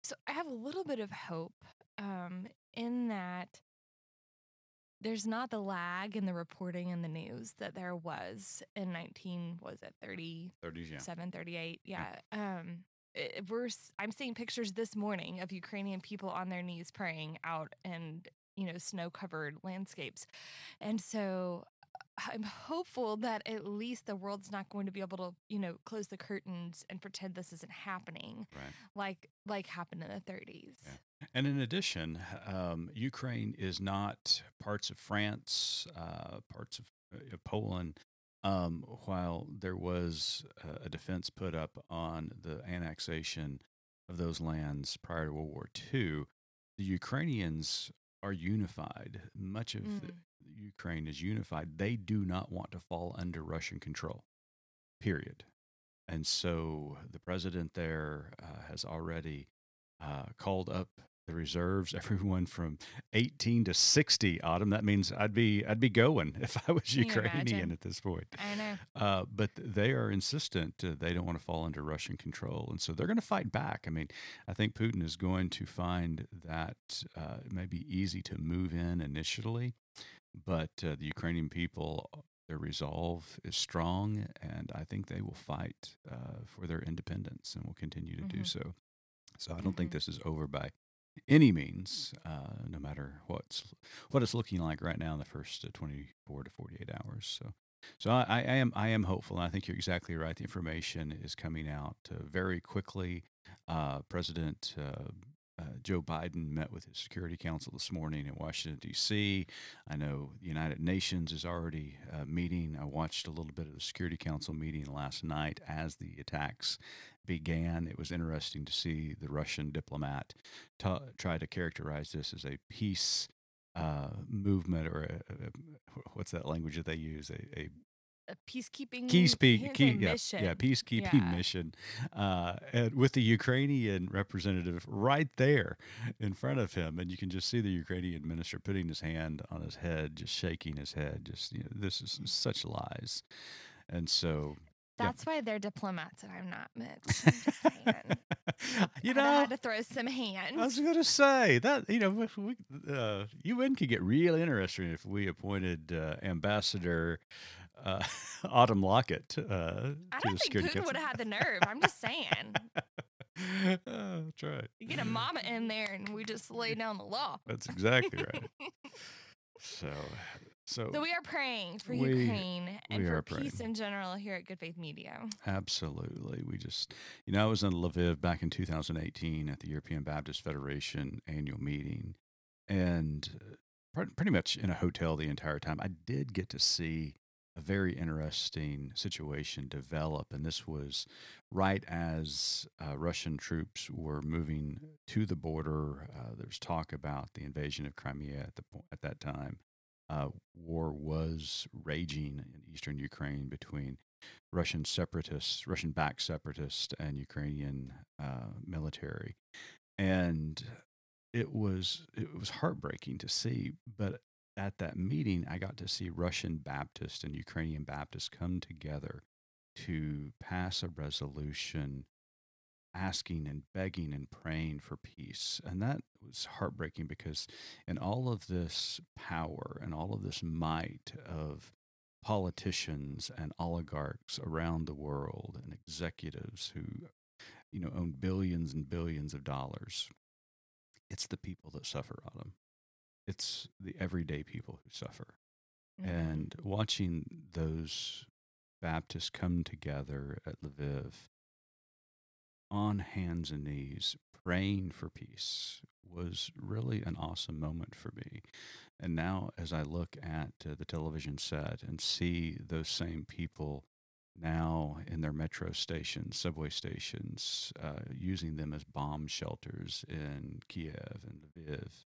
So 0.03 0.15
I 0.27 0.31
have 0.33 0.47
a 0.47 0.53
little 0.53 0.83
bit 0.83 0.99
of 0.99 1.11
hope 1.11 1.55
um, 1.97 2.47
in 2.73 3.07
that 3.09 3.61
there's 5.01 5.27
not 5.27 5.49
the 5.51 5.59
lag 5.59 6.15
in 6.15 6.25
the 6.25 6.33
reporting 6.33 6.91
and 6.91 7.03
the 7.03 7.07
news 7.09 7.53
that 7.59 7.75
there 7.75 7.95
was 7.95 8.63
in 8.75 8.91
19 8.91 9.59
was 9.61 9.81
it 9.83 9.93
30 10.01 10.51
30s, 10.63 10.91
yeah. 10.91 10.97
7 10.97 11.31
38 11.31 11.81
yeah 11.85 12.15
um 12.31 12.83
it, 13.13 13.47
we're 13.49 13.67
i'm 13.99 14.11
seeing 14.11 14.33
pictures 14.33 14.73
this 14.73 14.95
morning 14.95 15.39
of 15.41 15.51
ukrainian 15.51 16.01
people 16.01 16.29
on 16.29 16.49
their 16.49 16.63
knees 16.63 16.89
praying 16.91 17.37
out 17.43 17.73
in 17.85 18.21
you 18.55 18.65
know 18.65 18.77
snow 18.77 19.09
covered 19.09 19.57
landscapes 19.63 20.25
and 20.81 20.99
so 20.99 21.63
i'm 22.31 22.43
hopeful 22.43 23.17
that 23.17 23.41
at 23.45 23.65
least 23.65 24.05
the 24.07 24.15
world's 24.15 24.51
not 24.51 24.67
going 24.69 24.85
to 24.85 24.91
be 24.91 25.01
able 25.01 25.17
to 25.17 25.33
you 25.49 25.59
know 25.59 25.75
close 25.85 26.07
the 26.07 26.17
curtains 26.17 26.83
and 26.89 27.01
pretend 27.01 27.35
this 27.35 27.51
isn't 27.53 27.71
happening 27.71 28.47
Right. 28.55 28.73
like 28.95 29.29
like 29.45 29.67
happened 29.67 30.03
in 30.03 30.09
the 30.09 30.31
30s 30.31 30.75
Yeah. 30.85 30.93
And 31.33 31.47
in 31.47 31.59
addition, 31.59 32.19
um, 32.45 32.91
Ukraine 32.93 33.55
is 33.57 33.79
not 33.81 34.43
parts 34.59 34.91
of 34.91 34.97
France, 34.99 35.87
uh, 35.95 36.37
parts 36.53 36.77
of 36.79 36.85
uh, 37.15 37.37
Poland. 37.43 37.97
Um, 38.43 38.83
while 39.05 39.47
there 39.49 39.75
was 39.75 40.45
a, 40.63 40.85
a 40.85 40.89
defense 40.89 41.31
put 41.31 41.55
up 41.55 41.83
on 41.89 42.31
the 42.39 42.61
annexation 42.69 43.61
of 44.07 44.17
those 44.17 44.39
lands 44.39 44.95
prior 44.97 45.25
to 45.25 45.33
World 45.33 45.49
War 45.49 45.67
II, 45.91 46.25
the 46.77 46.83
Ukrainians 46.83 47.91
are 48.21 48.31
unified. 48.33 49.21
Much 49.35 49.73
of 49.73 50.01
the, 50.01 50.13
Ukraine 50.55 51.07
is 51.07 51.21
unified. 51.21 51.77
They 51.77 51.95
do 51.95 52.25
not 52.25 52.51
want 52.51 52.71
to 52.71 52.79
fall 52.79 53.15
under 53.17 53.43
Russian 53.43 53.79
control, 53.79 54.23
period. 54.99 55.43
And 56.07 56.25
so 56.25 56.97
the 57.11 57.19
president 57.19 57.73
there 57.73 58.31
uh, 58.41 58.69
has 58.69 58.85
already 58.85 59.47
uh, 60.01 60.27
called 60.37 60.69
up 60.69 60.89
the 61.27 61.33
reserves, 61.33 61.93
everyone 61.97 62.45
from 62.45 62.77
18 63.13 63.65
to 63.65 63.73
60. 63.73 64.41
Autumn. 64.41 64.69
That 64.71 64.83
means 64.83 65.11
I'd 65.15 65.33
be 65.33 65.63
I'd 65.65 65.79
be 65.79 65.89
going 65.89 66.35
if 66.41 66.57
I 66.67 66.71
was 66.71 66.95
Ukrainian 66.95 67.47
imagine? 67.47 67.71
at 67.71 67.81
this 67.81 67.99
point. 67.99 68.27
I 68.39 68.55
know. 68.55 68.73
Uh, 68.95 69.25
but 69.33 69.51
they 69.55 69.91
are 69.91 70.09
insistent 70.09 70.73
uh, 70.83 70.93
they 70.97 71.13
don't 71.13 71.25
want 71.25 71.37
to 71.37 71.43
fall 71.43 71.65
under 71.65 71.83
Russian 71.83 72.17
control, 72.17 72.67
and 72.71 72.81
so 72.81 72.93
they're 72.93 73.07
going 73.07 73.17
to 73.17 73.21
fight 73.35 73.51
back. 73.51 73.83
I 73.85 73.89
mean, 73.91 74.07
I 74.47 74.53
think 74.53 74.73
Putin 74.73 75.03
is 75.03 75.15
going 75.17 75.49
to 75.51 75.65
find 75.65 76.27
that 76.45 77.03
uh, 77.15 77.37
it 77.45 77.51
may 77.51 77.65
be 77.65 77.85
easy 77.93 78.21
to 78.23 78.37
move 78.39 78.73
in 78.73 79.01
initially, 79.01 79.73
but 80.45 80.71
uh, 80.83 80.95
the 80.97 81.05
Ukrainian 81.05 81.49
people, 81.49 82.09
their 82.47 82.57
resolve 82.57 83.39
is 83.43 83.57
strong, 83.57 84.27
and 84.41 84.71
I 84.73 84.85
think 84.85 85.07
they 85.07 85.21
will 85.21 85.33
fight 85.35 85.95
uh, 86.09 86.39
for 86.45 86.67
their 86.67 86.79
independence 86.79 87.53
and 87.55 87.65
will 87.65 87.73
continue 87.73 88.15
to 88.15 88.23
do 88.23 88.39
Mhm. 88.39 88.47
so. 88.47 88.73
So 89.37 89.53
I 89.55 89.59
don't 89.61 89.75
think 89.75 89.89
Mhm. 89.89 89.93
this 89.93 90.07
is 90.07 90.19
over 90.25 90.47
by 90.47 90.69
any 91.27 91.51
means, 91.51 92.13
uh, 92.25 92.63
no 92.69 92.79
matter 92.79 93.21
what's 93.27 93.63
what 94.11 94.23
it's 94.23 94.33
looking 94.33 94.61
like 94.61 94.81
right 94.81 94.97
now 94.97 95.13
in 95.13 95.19
the 95.19 95.25
first 95.25 95.65
uh, 95.65 95.69
24 95.73 96.43
to 96.43 96.49
48 96.51 96.89
hours. 96.93 97.39
So, 97.41 97.53
so 97.97 98.11
I, 98.11 98.25
I 98.29 98.41
am 98.41 98.71
I 98.75 98.89
am 98.89 99.03
hopeful. 99.03 99.37
And 99.37 99.45
I 99.45 99.49
think 99.49 99.67
you're 99.67 99.77
exactly 99.77 100.15
right. 100.15 100.35
The 100.35 100.43
information 100.43 101.17
is 101.23 101.35
coming 101.35 101.67
out 101.67 101.97
uh, 102.11 102.23
very 102.23 102.59
quickly. 102.59 103.23
Uh, 103.67 103.99
President 104.09 104.75
uh, 104.77 105.11
uh, 105.59 105.63
Joe 105.81 106.01
Biden 106.01 106.51
met 106.51 106.71
with 106.71 106.85
his 106.85 106.97
Security 106.97 107.35
Council 107.35 107.73
this 107.73 107.91
morning 107.91 108.27
in 108.27 108.35
Washington 108.35 108.79
D.C. 108.79 109.47
I 109.89 109.95
know 109.95 110.31
the 110.39 110.47
United 110.47 110.79
Nations 110.79 111.31
is 111.31 111.45
already 111.45 111.95
uh, 112.13 112.25
meeting. 112.25 112.77
I 112.79 112.85
watched 112.85 113.25
a 113.25 113.31
little 113.31 113.45
bit 113.55 113.65
of 113.65 113.73
the 113.73 113.81
Security 113.81 114.17
Council 114.17 114.53
meeting 114.53 114.85
last 114.85 115.23
night 115.23 115.59
as 115.67 115.95
the 115.95 116.13
attacks 116.19 116.77
began. 117.27 117.87
It 117.87 117.99
was 117.99 118.11
interesting 118.11 118.65
to 118.65 118.73
see 118.73 119.13
the 119.13 119.29
Russian 119.29 119.71
diplomat 119.71 120.33
ta 120.79 121.01
try 121.19 121.37
to 121.39 121.47
characterize 121.47 122.13
this 122.13 122.33
as 122.33 122.45
a 122.45 122.57
peace 122.69 123.29
uh, 123.75 124.09
movement 124.29 124.87
or 124.87 125.03
a, 125.03 125.33
a, 125.33 125.49
what's 126.15 126.31
that 126.31 126.47
language 126.47 126.77
that 126.77 126.85
they 126.87 126.95
use? 126.95 127.29
A, 127.29 127.59
a 127.59 127.69
A 128.29 128.35
peacekeeping 128.45 129.07
key 129.07 129.27
he 129.27 129.27
speak, 129.27 129.71
didn't 129.73 129.73
key, 129.73 129.91
yeah, 129.99 130.15
mission. 130.15 130.37
yeah, 130.37 130.53
peacekeeping 130.53 131.23
Yeah. 131.23 131.29
mission, 131.29 131.73
uh, 132.11 132.57
and 132.73 132.93
with 132.93 133.13
the 133.13 133.21
Ukrainian 133.21 134.07
representative 134.07 134.85
right 134.87 135.29
there 135.37 135.77
in 136.19 136.33
front 136.33 136.59
of 136.59 136.73
him, 136.73 136.99
and 136.99 137.09
you 137.09 137.15
can 137.17 137.29
just 137.29 137.47
see 137.47 137.61
the 137.61 137.69
Ukrainian 137.69 138.27
minister 138.27 138.59
putting 138.59 138.89
his 138.89 138.99
hand 138.99 139.41
on 139.49 139.61
his 139.61 139.75
head, 139.77 140.17
just 140.17 140.33
shaking 140.33 140.75
his 140.75 140.93
head. 140.93 141.25
Just 141.31 141.53
you 141.53 141.59
know, 141.63 141.69
this 141.73 142.01
is 142.01 142.19
such 142.25 142.65
lies, 142.65 143.23
and 143.89 144.09
so 144.09 144.57
yeah. 144.99 145.05
That's 145.05 145.25
why 145.25 145.41
they're 145.41 145.59
diplomats 145.59 146.23
and 146.23 146.31
I'm 146.31 146.49
not, 146.49 146.69
Mitch. 146.75 147.35
I'm 147.63 148.87
you 149.03 149.13
know, 149.13 149.23
had 149.23 149.49
to 149.49 149.57
throw 149.57 149.81
some 149.81 150.07
hands. 150.07 150.57
I 150.57 150.65
was 150.65 150.79
going 150.79 150.95
to 150.95 151.03
say 151.03 151.59
that 151.59 151.89
you 151.89 151.99
know 151.99 152.21
if 152.21 152.37
we, 152.37 152.55
uh, 152.91 153.25
UN 153.43 153.75
could 153.75 153.89
get 153.89 154.01
real 154.01 154.35
interesting 154.35 154.91
if 154.91 155.05
we 155.05 155.27
appointed 155.27 155.91
uh, 155.91 156.15
Ambassador 156.23 157.19
uh, 157.83 158.03
Autumn 158.49 158.81
Lockett 158.81 159.35
uh, 159.37 159.41
I 159.43 160.19
to 160.19 160.27
don't 160.27 160.33
the 160.33 160.37
think 160.37 160.71
Putin 160.71 160.85
would 160.85 160.95
have 160.95 161.09
had 161.09 161.17
the 161.17 161.25
nerve. 161.25 161.59
I'm 161.67 161.81
just 161.81 161.99
saying. 162.01 162.55
oh, 163.87 164.23
that's 164.25 164.43
right. 164.43 164.67
You 164.79 164.87
get 164.87 164.99
a 164.99 165.05
mama 165.05 165.41
in 165.41 165.67
there 165.67 165.91
and 165.93 166.09
we 166.09 166.23
just 166.23 166.51
lay 166.51 166.73
down 166.75 166.97
the 166.97 167.03
law. 167.05 167.39
That's 167.45 167.67
exactly 167.67 168.23
right. 168.23 168.49
So, 169.59 169.87
so, 170.67 170.89
So 170.93 171.01
we 171.01 171.11
are 171.13 171.21
praying 171.23 171.79
for 171.79 171.93
We- 171.93 172.09
Ukraine 172.23 172.79
and 172.89 173.07
for 173.07 173.21
peace 173.21 173.59
in 173.59 173.73
general 173.73 174.15
here 174.15 174.35
at 174.35 174.45
Good 174.45 174.59
Faith 174.59 174.77
Media. 174.77 175.27
absolutely. 175.45 176.43
We 176.45 176.57
just, 176.57 176.93
you 177.25 177.33
know, 177.33 177.43
I 177.43 177.45
was 177.47 177.63
in 177.63 177.71
Lviv 177.73 178.21
back 178.21 178.43
in 178.43 178.49
2018 178.49 179.49
at 179.49 179.59
the 179.61 179.69
European 179.69 180.03
Baptist 180.03 180.43
Federation 180.43 181.21
annual 181.27 181.59
meeting, 181.61 182.15
and 182.67 183.29
uh, 183.97 184.05
pretty 184.15 184.31
much 184.31 184.57
in 184.57 184.69
a 184.69 184.75
hotel 184.75 185.15
the 185.15 185.27
entire 185.29 185.59
time. 185.59 185.79
I 185.81 185.87
did 186.05 186.33
get 186.33 186.49
to 186.49 186.59
see 186.59 187.13
a 187.55 187.61
very 187.61 187.93
interesting 187.93 188.91
situation 188.93 189.67
develop, 189.67 190.27
and 190.31 190.45
this 190.45 190.67
was 190.67 191.07
right 191.51 191.83
as 191.87 192.67
uh, 192.79 192.95
Russian 192.97 193.35
troops 193.37 193.89
were 193.89 194.21
moving 194.21 194.79
to 195.07 195.25
the 195.25 195.35
border. 195.35 196.07
Uh, 196.15 196.35
there 196.37 196.45
was 196.45 196.59
talk 196.59 196.93
about 196.93 197.29
the 197.33 197.43
invasion 197.43 197.87
of 197.87 197.95
Crimea 197.95 198.39
at 198.41 198.55
the 198.57 198.63
at 198.91 199.01
that 199.01 199.19
time. 199.19 199.57
Uh, 200.09 200.29
war 200.55 200.91
was 200.91 201.67
raging 201.83 202.39
in 202.39 202.73
eastern 202.73 202.97
Ukraine 202.97 203.47
between 203.49 203.97
Russian 204.53 204.85
separatists, 204.85 205.67
Russian-backed 205.67 206.21
separatists, 206.21 206.93
and 206.99 207.17
Ukrainian 207.17 207.93
uh, 208.21 208.53
military, 208.65 209.35
and 209.97 210.63
it 211.33 211.53
was 211.53 212.03
it 212.15 212.33
was 212.37 212.49
heartbreaking 212.49 213.17
to 213.19 213.29
see. 213.29 213.73
But 213.97 214.21
at 214.55 214.77
that 214.79 214.97
meeting, 214.97 215.45
I 215.49 215.57
got 215.57 215.77
to 215.77 215.87
see 215.87 216.09
Russian 216.09 216.57
Baptists 216.57 217.23
and 217.23 217.35
Ukrainian 217.35 217.83
Baptists 217.83 218.29
come 218.29 218.59
together 218.59 219.23
to 219.85 220.31
pass 220.41 220.81
a 220.81 220.87
resolution 220.87 222.05
asking 222.97 223.47
and 223.47 223.63
begging 223.73 224.13
and 224.13 224.29
praying 224.29 224.79
for 224.79 224.97
peace. 224.97 225.61
And 225.65 225.81
that 225.81 226.01
was 226.25 226.45
heartbreaking 226.45 227.05
because 227.07 227.47
in 227.87 227.97
all 227.97 228.29
of 228.31 228.47
this 228.47 228.99
power 229.15 229.79
and 229.83 229.93
all 229.93 230.13
of 230.13 230.23
this 230.23 230.41
might 230.41 231.13
of 231.25 231.73
politicians 232.23 233.31
and 233.37 233.53
oligarchs 233.59 234.39
around 234.43 234.85
the 234.85 234.93
world 234.93 235.59
and 235.63 235.73
executives 235.73 236.73
who 236.75 236.81
you 237.71 237.79
know 237.79 237.91
own 237.95 238.11
billions 238.19 238.73
and 238.73 238.89
billions 238.89 239.33
of 239.33 239.43
dollars 239.43 240.09
it's 241.09 241.27
the 241.27 241.37
people 241.37 241.69
that 241.71 241.85
suffer 241.85 242.19
autumn 242.25 242.53
it's 243.27 243.69
the 243.79 243.95
everyday 243.99 244.43
people 244.43 244.79
who 244.83 244.89
suffer 244.91 245.35
Mhm. 246.01 246.05
and 246.09 246.55
watching 246.63 247.25
those 247.53 248.25
Baptists 248.81 249.29
come 249.31 249.63
together 249.63 250.37
at 250.45 250.61
Lviv 250.61 251.13
on 252.69 252.99
hands 252.99 253.51
and 253.51 253.63
knees 253.63 254.15
praying 254.43 254.91
for 254.91 255.09
peace 255.09 255.81
was 256.09 256.51
really 256.59 257.03
an 257.05 257.15
awesome 257.19 257.59
moment 257.59 257.95
for 257.95 258.11
me. 258.15 258.41
And 258.99 259.15
now, 259.15 259.49
as 259.57 259.73
I 259.73 259.81
look 259.83 260.17
at 260.23 260.53
uh, 260.65 260.73
the 260.77 260.85
television 260.85 261.37
set 261.37 261.83
and 261.85 261.99
see 262.01 262.57
those 262.65 262.89
same 262.89 263.25
people 263.27 263.85
now 264.39 264.97
in 265.07 265.21
their 265.21 265.33
metro 265.33 265.71
stations, 265.71 266.37
subway 266.37 266.69
stations, 266.69 267.71
uh, 267.83 267.99
using 268.17 268.55
them 268.55 268.73
as 268.73 268.83
bomb 268.83 269.27
shelters 269.27 270.05
in 270.07 270.59
Kiev 270.67 271.19
and 271.27 271.41
Lviv, 271.55 272.05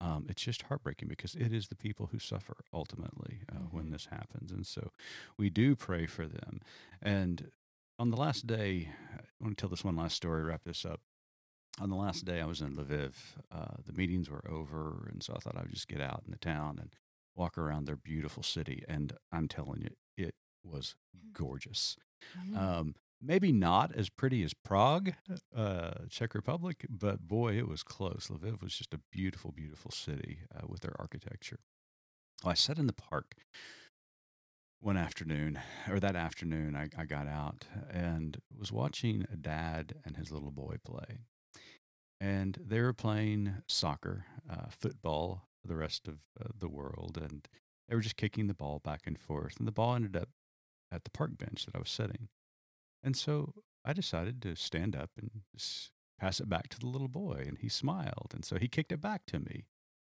um, 0.00 0.26
it's 0.28 0.42
just 0.42 0.62
heartbreaking 0.62 1.08
because 1.08 1.34
it 1.34 1.52
is 1.52 1.68
the 1.68 1.76
people 1.76 2.08
who 2.10 2.18
suffer 2.18 2.56
ultimately 2.72 3.40
uh, 3.50 3.60
when 3.70 3.86
Mhm. 3.86 3.92
this 3.92 4.06
happens. 4.06 4.50
And 4.50 4.66
so 4.66 4.90
we 5.36 5.48
do 5.50 5.76
pray 5.76 6.06
for 6.06 6.26
them. 6.26 6.60
And 7.00 7.52
on 7.98 8.10
the 8.10 8.16
last 8.16 8.46
day, 8.46 8.92
I 9.42 9.46
want 9.46 9.58
to 9.58 9.60
tell 9.60 9.68
this 9.70 9.84
one 9.84 9.96
last 9.96 10.14
story, 10.16 10.44
wrap 10.44 10.62
this 10.64 10.84
up. 10.84 11.00
On 11.80 11.88
the 11.88 11.96
last 11.96 12.24
day, 12.24 12.40
I 12.40 12.44
was 12.46 12.60
in 12.60 12.76
Lviv. 12.76 13.14
Uh, 13.50 13.74
the 13.84 13.92
meetings 13.92 14.30
were 14.30 14.44
over. 14.48 15.08
And 15.10 15.22
so 15.22 15.34
I 15.34 15.40
thought 15.40 15.56
I 15.56 15.62
would 15.62 15.72
just 15.72 15.88
get 15.88 16.00
out 16.00 16.22
in 16.24 16.30
the 16.30 16.38
town 16.38 16.78
and 16.78 16.92
walk 17.34 17.58
around 17.58 17.86
their 17.86 17.96
beautiful 17.96 18.42
city. 18.42 18.84
And 18.86 19.14
I'm 19.32 19.48
telling 19.48 19.80
you, 19.82 19.90
it 20.16 20.34
was 20.62 20.94
gorgeous. 21.32 21.96
Mhm. 22.36 22.56
Um, 22.56 22.94
maybe 23.20 23.50
not 23.50 23.92
as 23.96 24.10
pretty 24.10 24.44
as 24.44 24.54
Prague, 24.54 25.14
uh, 25.56 26.06
Czech 26.08 26.34
Republic, 26.34 26.86
but 26.88 27.26
boy, 27.26 27.56
it 27.58 27.66
was 27.66 27.82
close. 27.82 28.28
Lviv 28.28 28.62
was 28.62 28.76
just 28.76 28.94
a 28.94 29.00
beautiful, 29.10 29.50
beautiful 29.50 29.90
city 29.90 30.40
uh, 30.54 30.66
with 30.68 30.82
their 30.82 30.94
architecture. 31.00 31.58
Well, 32.44 32.52
I 32.52 32.54
sat 32.54 32.78
in 32.78 32.86
the 32.86 32.92
park 32.92 33.34
one 34.82 34.96
afternoon, 34.96 35.60
or 35.88 36.00
that 36.00 36.16
afternoon, 36.16 36.74
I, 36.74 36.88
I 37.00 37.04
got 37.04 37.28
out 37.28 37.66
and 37.88 38.36
was 38.58 38.72
watching 38.72 39.24
a 39.32 39.36
dad 39.36 39.94
and 40.04 40.16
his 40.16 40.32
little 40.32 40.50
boy 40.50 40.76
play. 40.84 41.20
And 42.20 42.58
they 42.60 42.80
were 42.80 42.92
playing 42.92 43.62
soccer, 43.68 44.26
uh, 44.50 44.66
football, 44.70 45.42
for 45.60 45.68
the 45.68 45.76
rest 45.76 46.08
of 46.08 46.18
uh, 46.40 46.48
the 46.58 46.68
world. 46.68 47.16
And 47.20 47.46
they 47.88 47.94
were 47.94 48.00
just 48.00 48.16
kicking 48.16 48.48
the 48.48 48.54
ball 48.54 48.80
back 48.82 49.02
and 49.06 49.18
forth. 49.18 49.56
And 49.58 49.68
the 49.68 49.72
ball 49.72 49.94
ended 49.94 50.16
up 50.16 50.30
at 50.90 51.04
the 51.04 51.10
park 51.10 51.38
bench 51.38 51.64
that 51.66 51.76
I 51.76 51.78
was 51.78 51.90
sitting. 51.90 52.28
And 53.04 53.16
so 53.16 53.54
I 53.84 53.92
decided 53.92 54.42
to 54.42 54.56
stand 54.56 54.96
up 54.96 55.10
and 55.16 55.42
just 55.54 55.92
pass 56.18 56.40
it 56.40 56.48
back 56.48 56.68
to 56.70 56.80
the 56.80 56.86
little 56.86 57.08
boy. 57.08 57.44
And 57.46 57.58
he 57.58 57.68
smiled. 57.68 58.32
And 58.34 58.44
so 58.44 58.56
he 58.58 58.66
kicked 58.66 58.92
it 58.92 59.00
back 59.00 59.26
to 59.26 59.38
me. 59.38 59.64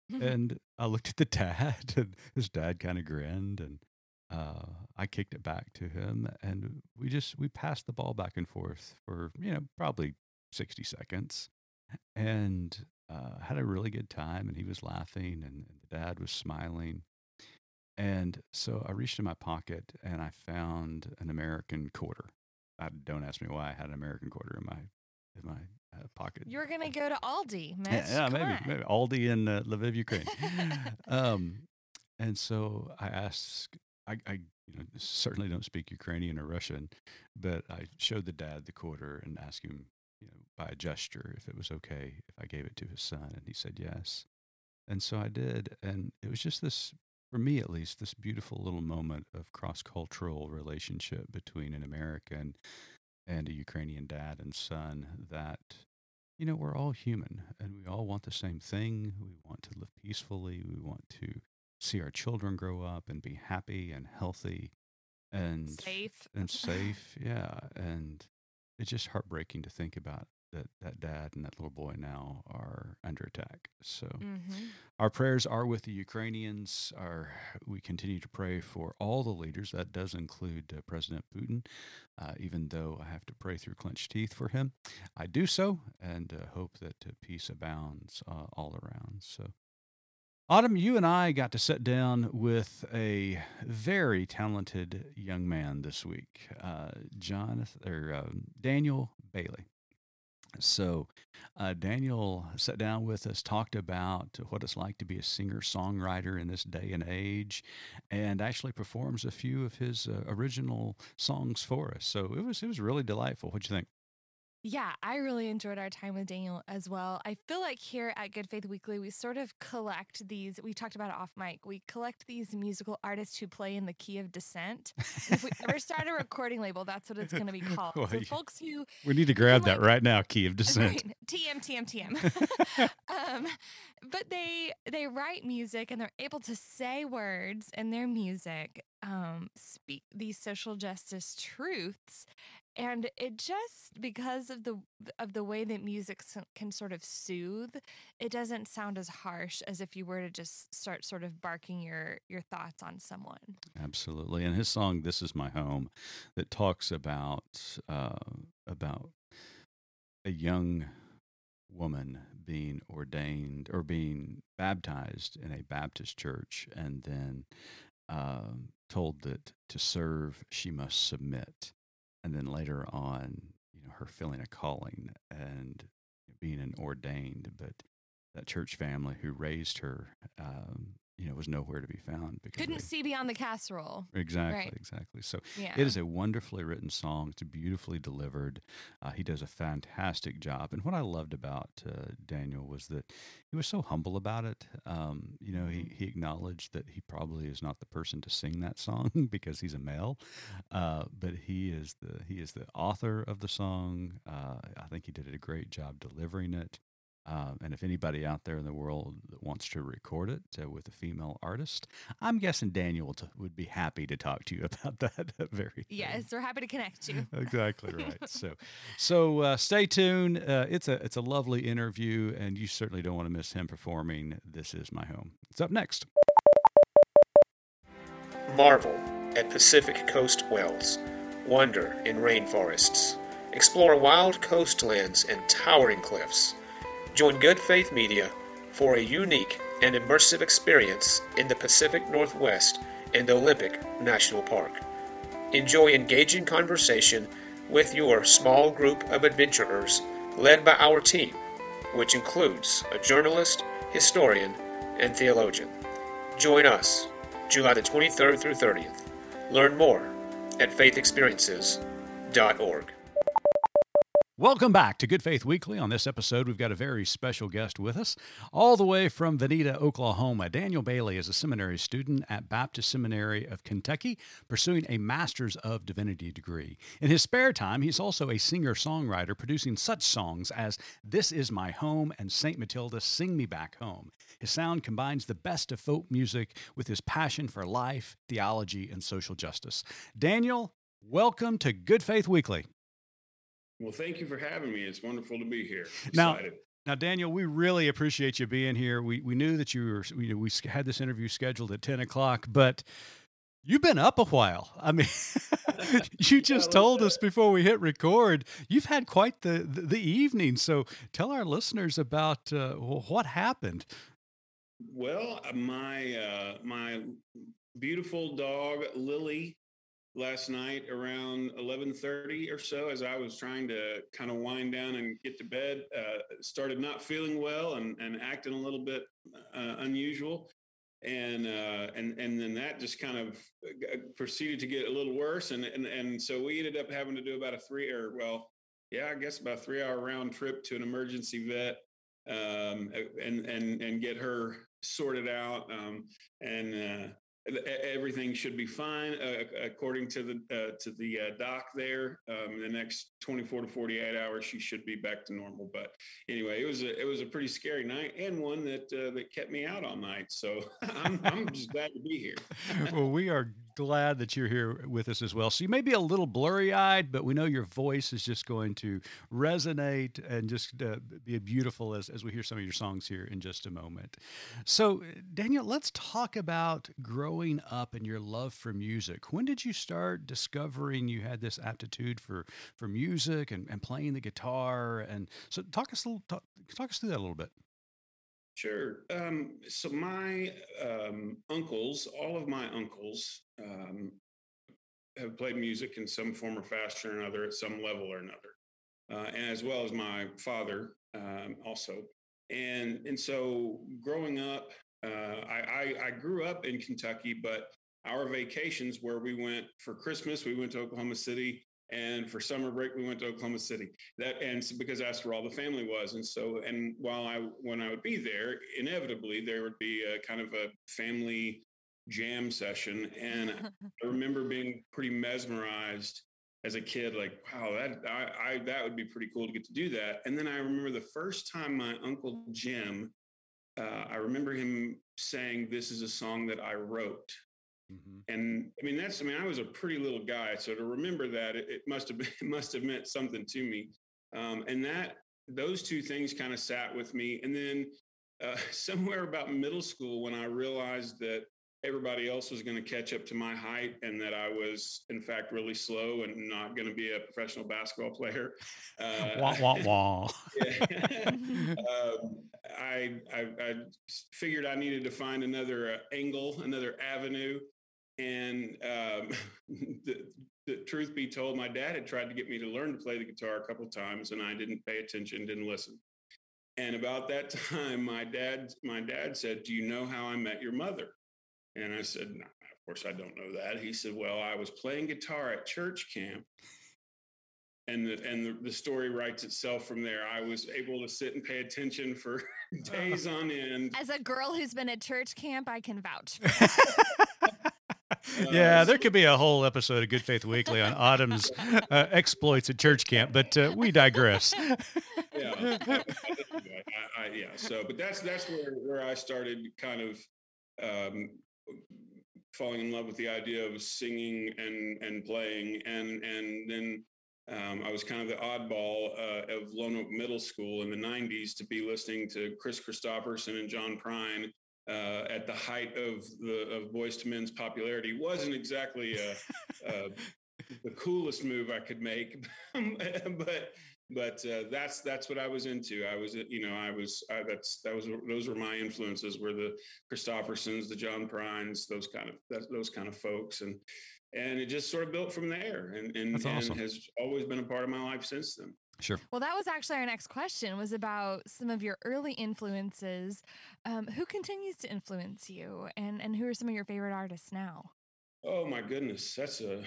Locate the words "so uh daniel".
100.59-102.47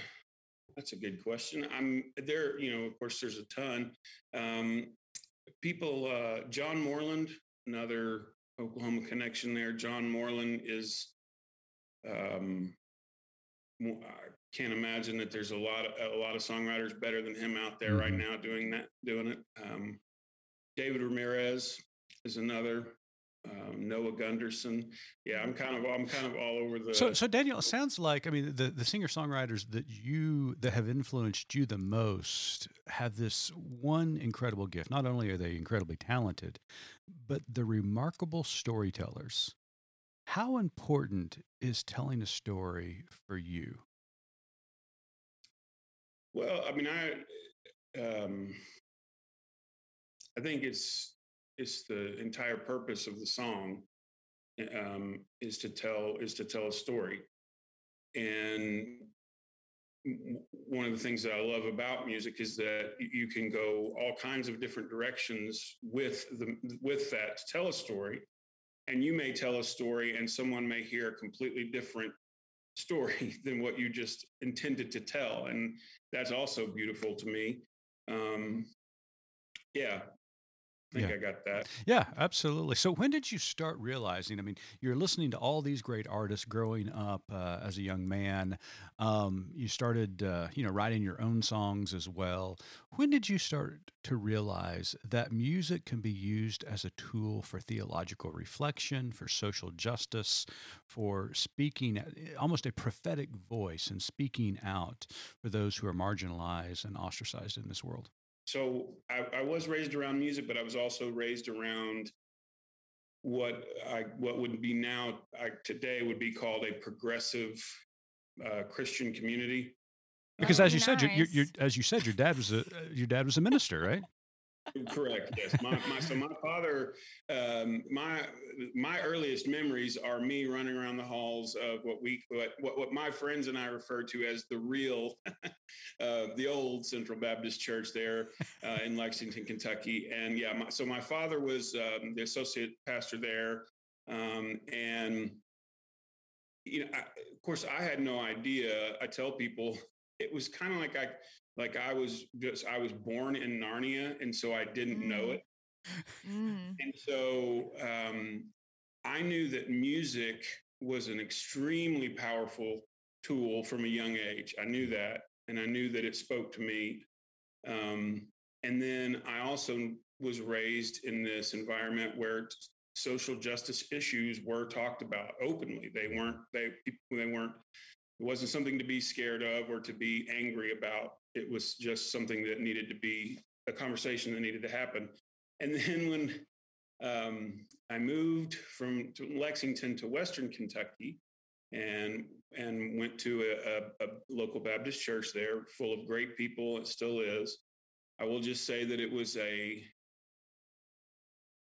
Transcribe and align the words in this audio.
that's 0.78 0.92
a 0.92 0.96
good 0.96 1.24
question. 1.24 1.66
I'm 1.76 2.04
there. 2.24 2.56
You 2.60 2.70
know, 2.70 2.84
of 2.84 2.96
course, 3.00 3.20
there's 3.20 3.36
a 3.36 3.44
ton. 3.46 3.90
Um, 4.32 4.86
people, 5.60 6.06
uh, 6.06 6.48
John 6.50 6.80
Moreland, 6.80 7.30
another 7.66 8.26
Oklahoma 8.60 9.00
connection 9.08 9.54
there. 9.54 9.72
John 9.72 10.08
Moreland 10.08 10.60
is 10.64 11.08
um, 12.08 12.72
I 13.82 14.28
can't 14.54 14.72
imagine 14.72 15.18
that 15.18 15.32
there's 15.32 15.50
a 15.50 15.56
lot 15.56 15.84
of 15.84 16.12
a 16.12 16.16
lot 16.16 16.36
of 16.36 16.42
songwriters 16.42 16.98
better 17.00 17.22
than 17.22 17.34
him 17.34 17.56
out 17.56 17.80
there 17.80 17.90
mm-hmm. 17.90 18.00
right 18.00 18.12
now 18.12 18.36
doing 18.40 18.70
that 18.70 18.86
doing 19.04 19.26
it. 19.26 19.38
Um, 19.60 19.98
David 20.76 21.02
Ramirez 21.02 21.76
is 22.24 22.36
another. 22.36 22.86
Um, 23.44 23.88
Noah 23.88 24.12
Gundersen. 24.12 24.84
Yeah, 25.24 25.40
I'm 25.42 25.54
kind 25.54 25.76
of 25.76 25.84
I'm 25.84 26.06
kind 26.06 26.26
of 26.26 26.34
all 26.34 26.58
over 26.58 26.78
the. 26.78 26.94
So, 26.94 27.12
so 27.12 27.26
Daniel, 27.26 27.58
it 27.58 27.62
sounds 27.62 27.98
like 27.98 28.26
I 28.26 28.30
mean 28.30 28.52
the 28.54 28.70
the 28.70 28.84
singer 28.84 29.06
songwriters 29.06 29.70
that 29.70 29.86
you 29.88 30.56
that 30.60 30.72
have 30.72 30.88
influenced 30.88 31.54
you 31.54 31.64
the 31.64 31.78
most 31.78 32.68
have 32.88 33.16
this 33.16 33.50
one 33.54 34.16
incredible 34.16 34.66
gift. 34.66 34.90
Not 34.90 35.06
only 35.06 35.30
are 35.30 35.36
they 35.36 35.56
incredibly 35.56 35.96
talented, 35.96 36.58
but 37.26 37.42
the 37.48 37.64
remarkable 37.64 38.44
storytellers. 38.44 39.54
How 40.26 40.58
important 40.58 41.38
is 41.60 41.82
telling 41.82 42.20
a 42.20 42.26
story 42.26 43.04
for 43.26 43.38
you? 43.38 43.78
Well, 46.34 46.64
I 46.68 46.72
mean, 46.72 46.86
I 46.86 48.00
um, 48.00 48.54
I 50.36 50.40
think 50.40 50.62
it's 50.62 51.14
it's 51.58 51.82
the 51.84 52.18
entire 52.20 52.56
purpose 52.56 53.06
of 53.06 53.18
the 53.18 53.26
song 53.26 53.82
um, 54.76 55.20
is 55.40 55.58
to 55.58 55.68
tell 55.68 56.14
is 56.20 56.34
to 56.34 56.44
tell 56.44 56.68
a 56.68 56.72
story, 56.72 57.20
and 58.14 58.86
one 60.50 60.86
of 60.86 60.92
the 60.92 60.98
things 60.98 61.22
that 61.22 61.32
I 61.32 61.40
love 61.40 61.64
about 61.64 62.06
music 62.06 62.40
is 62.40 62.56
that 62.56 62.92
you 62.98 63.28
can 63.28 63.50
go 63.50 63.94
all 64.00 64.14
kinds 64.20 64.48
of 64.48 64.60
different 64.60 64.88
directions 64.88 65.76
with 65.82 66.24
the 66.38 66.56
with 66.80 67.10
that 67.10 67.38
to 67.38 67.42
tell 67.52 67.68
a 67.68 67.72
story, 67.72 68.20
and 68.86 69.02
you 69.02 69.12
may 69.12 69.32
tell 69.32 69.58
a 69.58 69.64
story, 69.64 70.16
and 70.16 70.28
someone 70.28 70.66
may 70.66 70.82
hear 70.82 71.08
a 71.08 71.14
completely 71.14 71.70
different 71.72 72.12
story 72.76 73.34
than 73.44 73.60
what 73.62 73.78
you 73.78 73.88
just 73.88 74.26
intended 74.40 74.90
to 74.92 75.00
tell, 75.00 75.46
and 75.46 75.76
that's 76.12 76.32
also 76.32 76.66
beautiful 76.66 77.14
to 77.16 77.26
me. 77.26 77.58
Um, 78.10 78.64
yeah, 79.74 80.00
I 80.94 80.98
think 80.98 81.08
Yeah. 81.08 81.14
I 81.14 81.16
got 81.18 81.44
that. 81.44 81.68
Yeah, 81.86 82.04
absolutely. 82.16 82.76
So 82.76 82.92
when 82.92 83.10
did 83.10 83.30
you 83.30 83.38
start 83.38 83.76
realizing? 83.78 84.38
I 84.38 84.42
mean, 84.42 84.56
you're 84.80 84.94
listening 84.96 85.30
to 85.32 85.36
all 85.36 85.60
these 85.60 85.82
great 85.82 86.06
artists 86.08 86.44
growing 86.46 86.90
up 86.90 87.22
uh, 87.30 87.58
as 87.62 87.76
a 87.78 87.82
young 87.82 88.08
man. 88.08 88.58
Um, 88.98 89.50
you 89.54 89.68
started, 89.68 90.22
uh, 90.22 90.48
you 90.54 90.64
know, 90.64 90.70
writing 90.70 91.02
your 91.02 91.20
own 91.20 91.42
songs 91.42 91.92
as 91.92 92.08
well. 92.08 92.58
When 92.96 93.10
did 93.10 93.28
you 93.28 93.38
start 93.38 93.90
to 94.04 94.16
realize 94.16 94.96
that 95.08 95.32
music 95.32 95.84
can 95.84 96.00
be 96.00 96.10
used 96.10 96.64
as 96.64 96.84
a 96.84 96.90
tool 96.90 97.42
for 97.42 97.60
theological 97.60 98.30
reflection, 98.32 99.12
for 99.12 99.28
social 99.28 99.70
justice, 99.70 100.46
for 100.86 101.32
speaking, 101.34 101.98
eh, 101.98 102.04
almost 102.38 102.66
a 102.66 102.72
prophetic 102.72 103.30
voice 103.48 103.88
and 103.88 104.02
speaking 104.02 104.58
out 104.64 105.06
for 105.40 105.48
those 105.50 105.76
who 105.76 105.86
are 105.86 105.94
marginalized 105.94 106.84
and 106.84 106.96
ostracized 106.96 107.58
in 107.58 107.68
this 107.68 107.84
world? 107.84 108.10
So 108.48 108.94
I, 109.10 109.40
I 109.40 109.42
was 109.42 109.68
raised 109.68 109.94
around 109.94 110.18
music, 110.18 110.48
but 110.48 110.56
I 110.56 110.62
was 110.62 110.74
also 110.74 111.10
raised 111.10 111.48
around 111.50 112.10
what 113.20 113.62
I 113.86 114.06
what 114.16 114.38
would 114.38 114.62
be 114.62 114.72
now 114.72 115.18
I, 115.38 115.50
today 115.64 116.00
would 116.02 116.18
be 116.18 116.32
called 116.32 116.64
a 116.64 116.72
progressive 116.72 117.62
uh, 118.42 118.62
Christian 118.70 119.12
community. 119.12 119.76
Because 120.38 120.60
Oh, 120.60 120.64
as 120.64 120.72
you 120.72 120.80
said, 120.80 121.02
your, 121.02 121.10
your, 121.10 121.26
your, 121.26 121.44
nice. 121.44 121.52
as 121.60 121.76
you 121.76 121.82
said, 121.82 122.06
your 122.06 122.14
dad 122.14 122.38
was 122.38 122.50
a 122.50 122.64
your 122.90 123.06
dad 123.06 123.26
was 123.26 123.36
a 123.36 123.42
minister, 123.42 123.80
right? 123.80 124.02
Correct. 124.90 125.32
Yes. 125.36 125.54
My, 125.62 125.78
my 125.88 126.00
so 126.00 126.14
my 126.14 126.28
father, 126.40 126.94
um, 127.28 127.82
my 127.90 128.22
my 128.74 129.00
earliest 129.00 129.46
memories 129.46 129.96
are 129.96 130.20
me 130.20 130.46
running 130.46 130.76
around 130.76 130.96
the 130.96 131.04
halls 131.04 131.54
of 131.54 131.80
what 131.84 132.02
we 132.02 132.22
what 132.30 132.52
what, 132.60 132.92
my 132.92 133.10
friends 133.10 133.48
and 133.48 133.56
I 133.56 133.66
refer 133.66 134.02
to 134.04 134.24
as 134.24 134.44
the 134.50 134.58
real, 134.58 135.12
uh, 136.00 136.26
the 136.36 136.46
old 136.48 136.86
Central 136.86 137.18
Baptist 137.18 137.60
Church 137.60 137.92
there 137.92 138.28
uh, 138.64 138.78
in 138.84 138.96
Lexington, 138.96 139.44
Kentucky. 139.44 140.10
And 140.14 140.38
yeah, 140.38 140.52
my, 140.52 140.68
so 140.68 140.84
my 140.84 141.00
father 141.00 141.40
was 141.40 141.74
um, 141.74 142.14
the 142.14 142.22
associate 142.22 142.70
pastor 142.86 143.16
there, 143.16 143.62
um, 144.10 144.60
and 144.72 145.30
you 146.64 146.80
know, 146.80 146.90
I, 146.92 146.98
of 146.98 147.42
course, 147.44 147.64
I 147.64 147.82
had 147.82 148.00
no 148.00 148.20
idea. 148.20 148.94
I 149.00 149.06
tell 149.06 149.32
people 149.32 149.76
it 150.18 150.32
was 150.32 150.48
kind 150.48 150.72
of 150.72 150.80
like 150.80 150.96
I 150.96 151.08
like 151.58 151.76
I 151.76 151.92
was 151.92 152.24
just 152.38 152.64
I 152.66 152.78
was 152.78 152.92
born 152.92 153.36
in 153.36 153.58
Narnia, 153.60 154.14
and 154.22 154.34
so 154.34 154.54
I 154.54 154.64
didn't 154.64 155.06
know 155.06 155.26
Mm. 155.26 155.34
it. 155.34 155.42
Mm. 156.30 156.76
And 156.80 156.94
so 156.96 157.72
um, 157.80 158.44
I 159.04 159.22
knew 159.22 159.48
that 159.48 159.68
music 159.70 160.44
was 160.80 161.08
an 161.08 161.20
extremely 161.20 162.08
powerful 162.10 162.80
tool 163.24 163.64
from 163.64 163.84
a 163.84 163.88
young 163.88 164.16
age. 164.16 164.54
I 164.60 164.64
knew 164.64 164.86
that, 164.88 165.22
and 165.48 165.58
I 165.58 165.66
knew 165.66 165.88
that 165.90 166.04
it 166.04 166.14
spoke 166.16 166.52
to 166.54 166.60
me. 166.60 167.02
Um, 167.66 168.28
and 168.62 168.80
then 168.80 169.22
I 169.26 169.40
also 169.40 169.90
was 170.20 170.40
raised 170.40 171.04
in 171.04 171.22
this 171.22 171.54
environment 171.54 172.16
where 172.16 172.48
social 172.94 173.36
justice 173.36 173.84
issues 173.92 174.40
were 174.44 174.66
talked 174.66 175.02
about 175.02 175.32
openly. 175.42 175.90
They 175.94 176.16
weren't 176.16 176.36
they 176.52 176.68
they 177.10 177.26
weren't 177.26 177.52
it 178.20 178.24
wasn't 178.24 178.50
something 178.50 178.78
to 178.78 178.84
be 178.84 179.00
scared 179.00 179.42
of 179.42 179.70
or 179.70 179.80
to 179.80 179.92
be 179.92 180.28
angry 180.36 180.72
about. 180.76 181.12
It 181.34 181.50
was 181.50 181.74
just 181.74 182.10
something 182.12 182.42
that 182.44 182.60
needed 182.60 182.88
to 182.88 182.94
be 182.94 183.38
a 183.68 183.72
conversation 183.72 184.32
that 184.34 184.40
needed 184.40 184.62
to 184.62 184.68
happen. 184.68 185.08
And 185.60 185.74
then 185.74 186.08
when 186.08 186.40
um, 187.02 187.66
I 187.90 187.98
moved 187.98 188.54
from 188.54 189.12
to 189.16 189.38
Lexington 189.38 189.96
to 189.98 190.06
Western 190.08 190.50
Kentucky, 190.50 191.20
and 191.72 192.24
and 192.56 192.98
went 192.98 193.18
to 193.18 193.42
a, 193.42 194.04
a, 194.04 194.06
a 194.06 194.08
local 194.30 194.58
Baptist 194.58 195.02
church 195.02 195.28
there, 195.34 195.62
full 195.76 195.92
of 196.00 196.06
great 196.06 196.36
people. 196.36 196.78
It 196.78 196.86
still 196.86 197.20
is. 197.20 197.58
I 198.20 198.24
will 198.24 198.40
just 198.40 198.66
say 198.66 198.84
that 198.84 198.98
it 198.98 199.12
was 199.12 199.36
a 199.36 199.84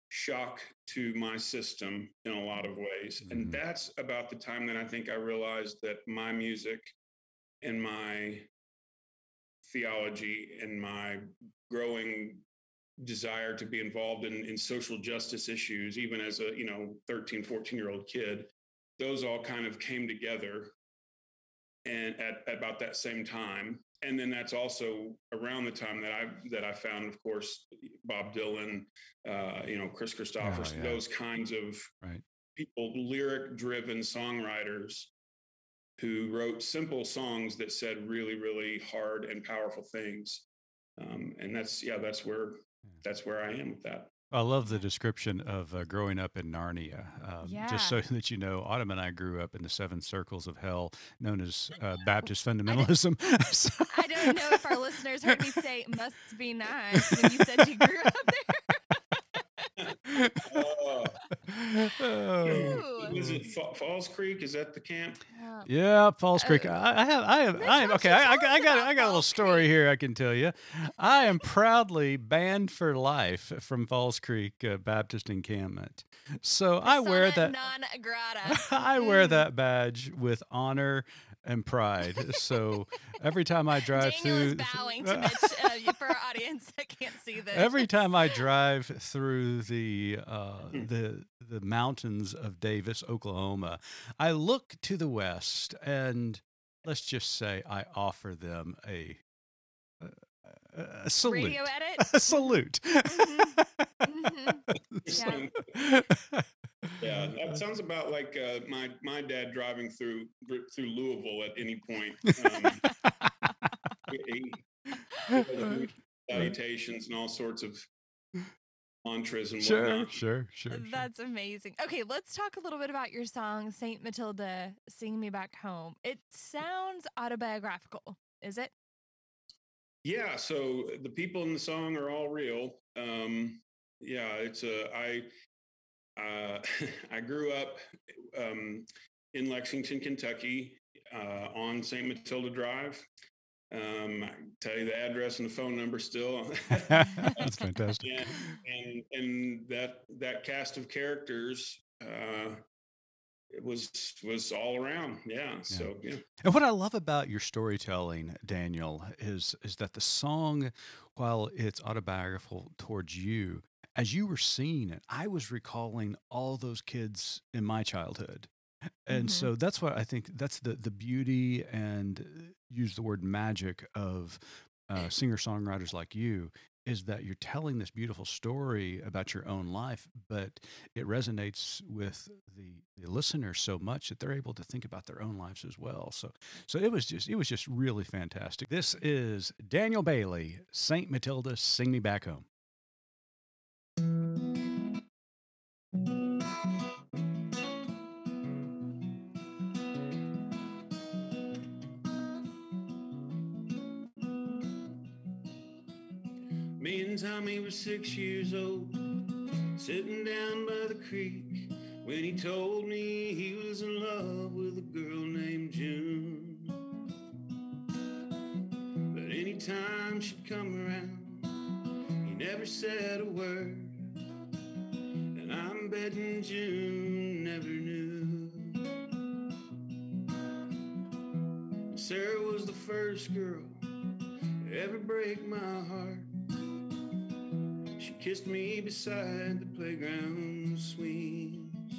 shock 0.09 0.61
to 0.95 1.13
my 1.15 1.37
system 1.37 2.09
in 2.25 2.33
a 2.33 2.45
lot 2.45 2.65
of 2.65 2.77
ways, 2.77 3.21
Mhm. 3.21 3.31
and 3.33 3.53
that's 3.53 3.91
about 3.99 4.31
the 4.31 4.37
time 4.37 4.67
that 4.69 4.77
I 4.77 4.85
think 4.85 5.09
I 5.09 5.15
realized 5.15 5.79
that 5.83 6.07
my 6.07 6.33
music 6.33 6.81
and 7.63 7.83
my 7.83 8.41
theology 9.77 10.49
and 10.63 10.81
my 10.81 11.17
growing 11.71 12.37
desire 13.05 13.55
to 13.55 13.67
be 13.67 13.81
involved 13.81 14.25
in, 14.25 14.45
in 14.47 14.57
social 14.57 14.99
justice 14.99 15.49
issues 15.49 15.99
even 15.99 16.19
as 16.21 16.41
a 16.41 16.57
you 16.57 16.65
know 16.65 16.95
13 17.09 17.43
14 17.43 17.79
year 17.79 17.91
old 17.91 18.07
kid 18.07 18.45
those 18.99 19.23
all 19.23 19.43
kind 19.43 19.67
of 19.67 19.79
came 19.79 20.09
together 20.09 20.69
and 21.85 22.19
at, 22.19 22.43
at 22.49 22.57
about 22.57 22.79
that 22.79 22.97
same 22.97 23.23
time 23.23 23.79
and 24.03 24.19
then 24.19 24.31
that's 24.31 24.55
also 24.55 25.15
around 25.35 25.67
the 25.67 25.71
time 25.71 26.01
that 26.01 26.13
i 26.13 26.25
that 26.51 26.65
i 26.65 26.73
found 26.73 27.05
of 27.07 27.23
course 27.23 27.67
bob 28.07 28.35
dylan 28.35 28.83
uh, 29.29 29.61
you 29.67 29.77
know 29.77 29.89
Kris 29.89 30.15
Kristofferson 30.15 30.77
yeah. 30.77 30.91
those 30.91 31.09
kinds 31.09 31.53
of 31.53 31.77
Right. 32.03 32.23
people 32.57 32.93
lyric 32.95 33.57
driven 33.59 33.99
songwriters 33.99 35.05
who 36.01 36.29
wrote 36.31 36.63
simple 36.63 37.05
songs 37.05 37.57
that 37.57 37.73
said 37.73 38.09
really 38.09 38.35
really 38.35 38.81
hard 38.91 39.25
and 39.25 39.43
powerful 39.45 39.83
things 39.83 40.43
um, 41.01 41.35
and 41.39 41.55
that's 41.55 41.83
yeah 41.83 41.99
that's 41.99 42.25
where 42.25 42.53
that's 43.05 43.25
where 43.27 43.43
i 43.43 43.51
am 43.53 43.71
with 43.71 43.83
that 43.83 44.09
I 44.33 44.41
love 44.41 44.69
the 44.69 44.79
description 44.81 45.41
of 45.43 45.73
uh, 45.73 45.85
growing 45.85 46.19
up 46.19 46.37
in 46.37 46.51
Narnia. 46.51 47.05
Um, 47.25 47.47
Just 47.71 47.89
so 47.89 48.01
that 48.11 48.29
you 48.29 48.37
know, 48.37 48.61
Autumn 48.67 48.91
and 48.91 49.01
I 49.01 49.11
grew 49.13 49.41
up 49.41 49.55
in 49.55 49.63
the 49.63 49.69
seven 49.69 50.01
circles 50.01 50.49
of 50.49 50.57
hell, 50.57 50.91
known 51.21 51.41
as 51.41 51.71
uh, 51.81 51.97
Baptist 52.05 52.45
fundamentalism. 52.45 53.17
So- 53.55 53.85
I 53.97 54.03
don't 54.09 54.37
know 54.37 54.49
if 54.51 54.67
our 54.67 54.77
listeners 54.79 55.23
heard 55.23 55.41
me 55.41 55.51
say 55.51 55.87
"must 55.97 56.17
be 56.37 56.55
nice" 56.55 57.23
when 57.23 57.33
you 57.33 57.39
said 57.45 57.69
you 57.69 57.79
grew 57.79 57.99
up 58.05 58.15
there. 59.79 60.31
oh, 60.57 61.05
Oh. 62.01 63.09
Is 63.15 63.31
it 63.31 63.47
Fa- 63.47 63.75
falls 63.75 64.09
creek 64.09 64.43
is 64.43 64.53
that 64.55 64.75
the 64.75 64.81
camp 64.81 65.19
Yeah, 65.67 66.11
Falls 66.13 66.45
Creek. 66.45 66.67
Uh, 66.67 66.71
I, 66.71 67.03
I 67.03 67.05
have, 67.05 67.25
I 67.25 67.37
have, 67.43 67.63
I 67.63 67.83
am 67.83 67.93
okay. 67.93 68.11
I, 68.11 68.33
I, 68.33 68.37
got- 68.37 68.51
I 68.51 68.61
got, 68.61 68.79
I 68.79 68.95
got 68.95 69.05
a 69.05 69.07
little 69.07 69.23
story 69.23 69.63
Creek? 69.63 69.71
here. 69.71 69.89
I 69.89 69.97
can 69.97 70.15
tell 70.15 70.35
you. 70.35 70.53
I 70.99 71.25
am 71.25 71.39
proudly 71.39 72.17
banned 72.17 72.71
for 72.71 72.97
life 72.97 73.53
from 73.61 73.87
Falls 73.87 74.21
Creek 74.21 74.65
uh, 74.65 74.77
Baptist 74.77 75.31
Encampment. 75.31 76.05
So 76.43 76.79
I 76.79 77.01
wear 77.01 77.31
that. 77.31 77.53
non 77.53 77.85
grata. 78.01 78.61
I 78.71 79.01
wear 79.01 79.27
that 79.27 79.55
badge 79.57 80.13
with 80.19 80.43
honor 80.51 81.05
and 81.47 81.65
pride. 81.65 82.35
So 82.35 82.87
every 83.23 83.45
time 83.45 83.69
I 83.69 83.81
drive 83.81 84.13
Daniel 84.23 84.37
is 84.39 84.53
through, 84.55 84.67
bowing 84.75 85.05
to 85.05 85.17
Mitch 85.21 85.89
uh, 85.89 85.93
for 85.93 86.07
our 86.09 86.17
audience 86.29 86.71
that 86.77 86.89
can't 86.89 87.15
see 87.25 87.41
this. 87.41 87.55
every 87.57 87.87
time 87.97 88.15
I 88.15 88.29
drive 88.29 88.87
through 88.87 89.63
the 89.63 90.19
uh, 90.27 90.59
the 90.73 91.25
the 91.49 91.61
mountains 91.61 92.35
of 92.35 92.61
Davis, 92.61 93.03
Oklahoma, 93.09 93.79
I 94.19 94.33
look 94.33 94.75
to 94.83 94.97
the 94.97 95.09
west, 95.09 95.75
and 95.83 96.41
let's 96.85 97.01
just 97.03 97.37
say 97.37 97.63
I 97.69 97.85
offer 97.95 98.35
them 98.35 98.77
a 98.87 99.17
a, 100.77 100.83
a 101.05 101.11
salute. 101.11 101.45
radio 101.45 101.63
edit. 101.63 102.09
A 102.13 102.21
salute. 102.21 102.81
Mhm. 104.03 105.51
yeah 106.33 106.41
that 107.01 107.57
sounds 107.59 107.81
about 107.81 108.11
like 108.11 108.37
uh, 108.37 108.61
my 108.69 108.89
my 109.03 109.21
dad 109.23 109.53
driving 109.53 109.89
through 109.91 110.27
through 110.75 110.87
louisville 110.91 111.43
at 111.45 111.53
any 111.59 111.81
point 111.89 112.15
um, 112.45 112.73
he- 114.27 114.53
he- 115.29 115.89
salutations 116.31 117.07
and 117.07 117.17
all 117.17 117.29
sorts 117.29 117.63
of 117.63 117.77
mantras 119.05 119.53
and 119.53 119.63
sure, 119.63 119.83
whatnot. 119.83 120.11
sure, 120.11 120.47
sure, 120.53 120.73
sure. 120.73 120.81
That's 120.91 121.21
amazing. 121.21 121.77
Okay, 121.83 122.03
let's 122.03 122.35
talk 122.35 122.57
a 122.57 122.61
little 122.61 122.79
bit 122.81 122.91
about 122.91 123.13
your 123.13 123.25
song, 123.25 123.71
Saint 123.71 124.03
Matilda, 124.03 124.75
Sing 124.89 125.21
Me 125.21 125.31
Back 125.31 125.55
Home. 125.63 125.95
It 126.03 126.19
sounds 126.33 127.07
autobiographical, 127.17 128.17
is 128.43 128.59
it? 128.59 128.71
Yeah, 130.03 130.35
so 130.37 130.85
the 131.03 131.09
people 131.09 131.43
in 131.45 131.53
the 131.53 131.59
song 131.61 131.97
are 131.97 132.11
all 132.11 132.29
real. 132.29 132.73
Um, 132.97 133.61
yeah, 134.01 134.35
it's 134.35 134.65
a 134.65 134.93
I 134.97 135.23
uh, 136.17 136.59
I 137.13 137.21
grew 137.21 137.53
up 137.53 137.77
um, 138.39 138.85
in 139.35 139.51
Lexington, 139.51 140.01
Kentucky, 140.01 140.73
uh, 141.15 141.49
on 141.55 141.83
St. 141.83 142.07
Matilda 142.07 142.51
Drive. 142.51 143.03
Um, 143.73 144.23
I 144.23 144.29
can 144.29 144.53
tell 144.61 144.79
you 144.79 144.85
the 144.85 144.97
address 144.97 145.41
and 145.41 145.51
the 145.51 145.53
phone 145.53 145.77
number 145.77 145.99
still. 145.99 146.53
That's 146.89 147.57
fantastic. 147.57 148.11
and, 148.11 148.27
and 148.67 149.03
and 149.13 149.69
that 149.69 150.05
that 150.21 150.45
cast 150.45 150.77
of 150.77 150.89
characters 150.89 151.81
uh, 152.01 152.55
it 153.51 153.65
was 153.65 154.15
was 154.25 154.53
all 154.53 154.77
around. 154.83 155.19
Yeah. 155.27 155.57
So 155.63 155.97
yeah. 156.03 156.17
And 156.45 156.55
what 156.55 156.63
I 156.63 156.71
love 156.71 156.95
about 156.95 157.29
your 157.29 157.41
storytelling, 157.41 158.37
Daniel, 158.45 159.05
is 159.19 159.55
is 159.63 159.77
that 159.77 159.95
the 159.95 160.01
song, 160.01 160.73
while 161.15 161.49
it's 161.55 161.81
autobiographical 161.83 162.73
towards 162.79 163.17
you, 163.17 163.63
as 163.97 164.15
you 164.15 164.27
were 164.27 164.37
seeing 164.37 164.91
it, 164.91 165.03
I 165.09 165.27
was 165.27 165.51
recalling 165.51 166.17
all 166.31 166.57
those 166.57 166.83
kids 166.83 167.43
in 167.55 167.65
my 167.65 167.83
childhood. 167.83 168.49
And 169.07 169.29
Mhm. 169.29 169.31
so 169.31 169.55
that's 169.57 169.81
why 169.83 169.93
I 169.95 170.05
think 170.05 170.37
that's 170.37 170.61
the 170.61 170.77
the 170.77 170.91
beauty 170.91 171.65
and 171.65 172.21
uh, 172.21 172.53
use 172.69 172.95
the 172.95 173.03
word 173.03 173.25
magic 173.25 173.87
of 173.95 174.39
uh, 174.89 175.09
singer 175.09 175.37
songwriters 175.37 175.93
like 175.93 176.15
you 176.15 176.53
is 176.85 177.05
that 177.05 177.25
you're 177.25 177.35
telling 177.41 177.79
this 177.79 177.91
beautiful 177.91 178.25
story 178.25 179.01
about 179.01 179.35
your 179.35 179.49
own 179.49 179.67
life, 179.67 180.07
but 180.29 180.61
it 180.95 181.05
resonates 181.05 181.83
with 181.89 182.29
the, 182.57 182.75
the 182.97 183.11
listener 183.11 183.53
so 183.55 183.77
much 183.81 184.09
that 184.09 184.21
they're 184.21 184.33
able 184.33 184.55
to 184.55 184.63
think 184.63 184.85
about 184.85 185.07
their 185.07 185.21
own 185.21 185.37
lives 185.37 185.65
as 185.65 185.77
well. 185.77 186.13
So, 186.13 186.31
so 186.69 186.79
it 186.79 186.93
was 186.93 187.07
just 187.07 187.29
it 187.29 187.35
was 187.35 187.49
just 187.49 187.67
really 187.67 188.05
fantastic. 188.05 188.69
This 188.69 188.95
is 189.03 189.53
Daniel 189.67 190.03
Bailey, 190.05 190.61
Saint 190.71 191.11
Matilda, 191.11 191.57
"Sing 191.57 191.91
Me 191.91 191.99
Back 191.99 192.27
Home." 192.27 192.45
Me 207.27 207.33
and 207.33 207.45
Tommy 207.45 207.59
were 207.61 207.71
six 207.71 208.17
years 208.17 208.55
old, 208.55 208.89
sitting 209.77 210.25
down 210.25 210.65
by 210.65 210.87
the 210.87 210.95
creek 211.09 211.71
when 212.05 212.23
he 212.23 212.33
told 212.33 212.87
me 212.87 213.35
he 213.35 213.61
was 213.67 213.83
in 213.83 214.01
love 214.01 214.53
with 214.53 214.79
a 214.79 214.83
girl 214.83 215.19
named 215.19 215.73
June. 215.73 216.57
But 219.13 219.25
anytime 219.25 220.21
she'd 220.21 220.49
come 220.49 220.87
around, 220.87 221.19
he 222.29 222.45
never 222.45 222.65
said 222.65 223.21
a 223.21 223.25
word. 223.25 223.77
And 224.93 225.53
I'm 225.53 225.89
betting 225.89 226.43
June 226.43 227.43
never 227.45 227.67
knew. 227.67 228.51
Sarah 231.97 232.41
was 232.43 232.67
the 232.67 232.73
first 232.73 233.35
girl 233.35 233.63
to 233.83 234.81
ever 234.81 234.99
break 234.99 235.45
my 235.49 235.57
heart. 235.57 236.26
Kissed 238.27 238.49
me 238.49 238.81
beside 238.81 239.61
the 239.61 239.67
playground 239.77 240.77
swings. 240.81 241.95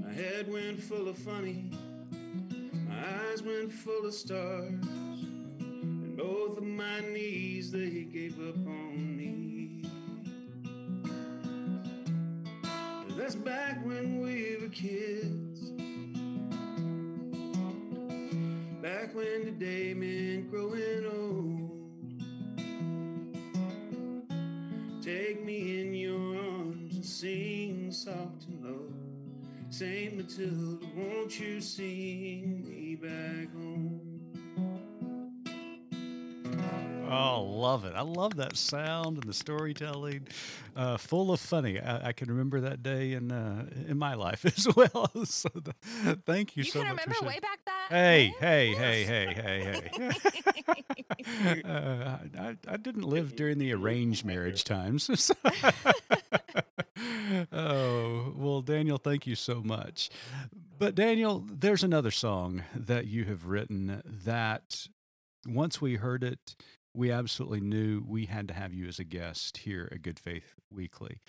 My 0.00 0.10
head 0.10 0.50
went 0.50 0.82
full 0.82 1.08
of 1.08 1.18
funny, 1.18 1.70
my 2.88 2.94
eyes 2.96 3.42
went 3.42 3.70
full 3.70 4.06
of 4.06 4.14
stars, 4.14 4.72
and 5.60 6.16
both 6.16 6.56
of 6.56 6.64
my 6.64 7.00
knees 7.00 7.70
they 7.70 8.04
gave 8.10 8.40
up 8.48 8.56
on 8.56 8.85
Saint 30.36 30.52
Matilda, 30.52 30.86
won't 30.94 31.40
you 31.40 31.60
sing 31.62 32.68
me 32.68 32.94
back 32.94 33.50
home? 33.54 34.00
Oh, 37.08 37.42
love 37.44 37.84
it! 37.84 37.94
I 37.94 38.02
love 38.02 38.36
that 38.36 38.56
sound 38.56 39.18
and 39.18 39.22
the 39.24 39.32
storytelling, 39.32 40.26
uh, 40.74 40.96
full 40.96 41.30
of 41.32 41.40
funny. 41.40 41.80
I, 41.80 42.08
I 42.08 42.12
can 42.12 42.28
remember 42.28 42.60
that 42.62 42.82
day 42.82 43.12
in 43.12 43.30
uh, 43.32 43.66
in 43.88 43.96
my 43.98 44.14
life 44.14 44.44
as 44.56 44.66
well. 44.74 45.10
so, 45.24 45.48
the, 45.54 45.72
thank 46.26 46.56
you, 46.56 46.64
You 46.64 46.70
so 46.70 46.82
can 46.82 46.96
much. 46.96 47.04
for 47.04 47.10
remember 47.10 47.28
way 47.28 47.40
back 47.40 47.60
that. 47.64 47.86
Hey, 47.90 48.34
hey, 48.40 48.74
hey, 48.74 49.04
hey, 49.04 49.34
hey, 49.34 49.90
hey, 49.96 51.24
hey. 51.24 51.62
uh, 51.62 52.18
I, 52.38 52.56
I 52.66 52.76
didn't 52.76 53.04
live 53.04 53.36
during 53.36 53.58
the 53.58 53.72
arranged 53.72 54.24
marriage 54.24 54.64
times. 54.64 55.08
well, 55.44 55.54
Daniel, 55.54 56.25
thank 59.06 59.24
you 59.24 59.36
so 59.36 59.62
much. 59.62 60.10
But, 60.80 60.96
Daniel, 60.96 61.46
there's 61.48 61.84
another 61.84 62.10
song 62.10 62.64
that 62.74 63.06
you 63.06 63.24
have 63.26 63.46
written 63.46 64.02
that 64.04 64.88
once 65.46 65.80
we 65.80 65.94
heard 65.94 66.24
it, 66.24 66.56
we 66.92 67.12
absolutely 67.12 67.60
knew 67.60 68.04
we 68.04 68.26
had 68.26 68.48
to 68.48 68.54
have 68.54 68.74
you 68.74 68.88
as 68.88 68.98
a 68.98 69.04
guest 69.04 69.58
here 69.58 69.88
at 69.92 70.02
Good 70.02 70.18
Faith 70.18 70.54
Weekly. 70.72 71.20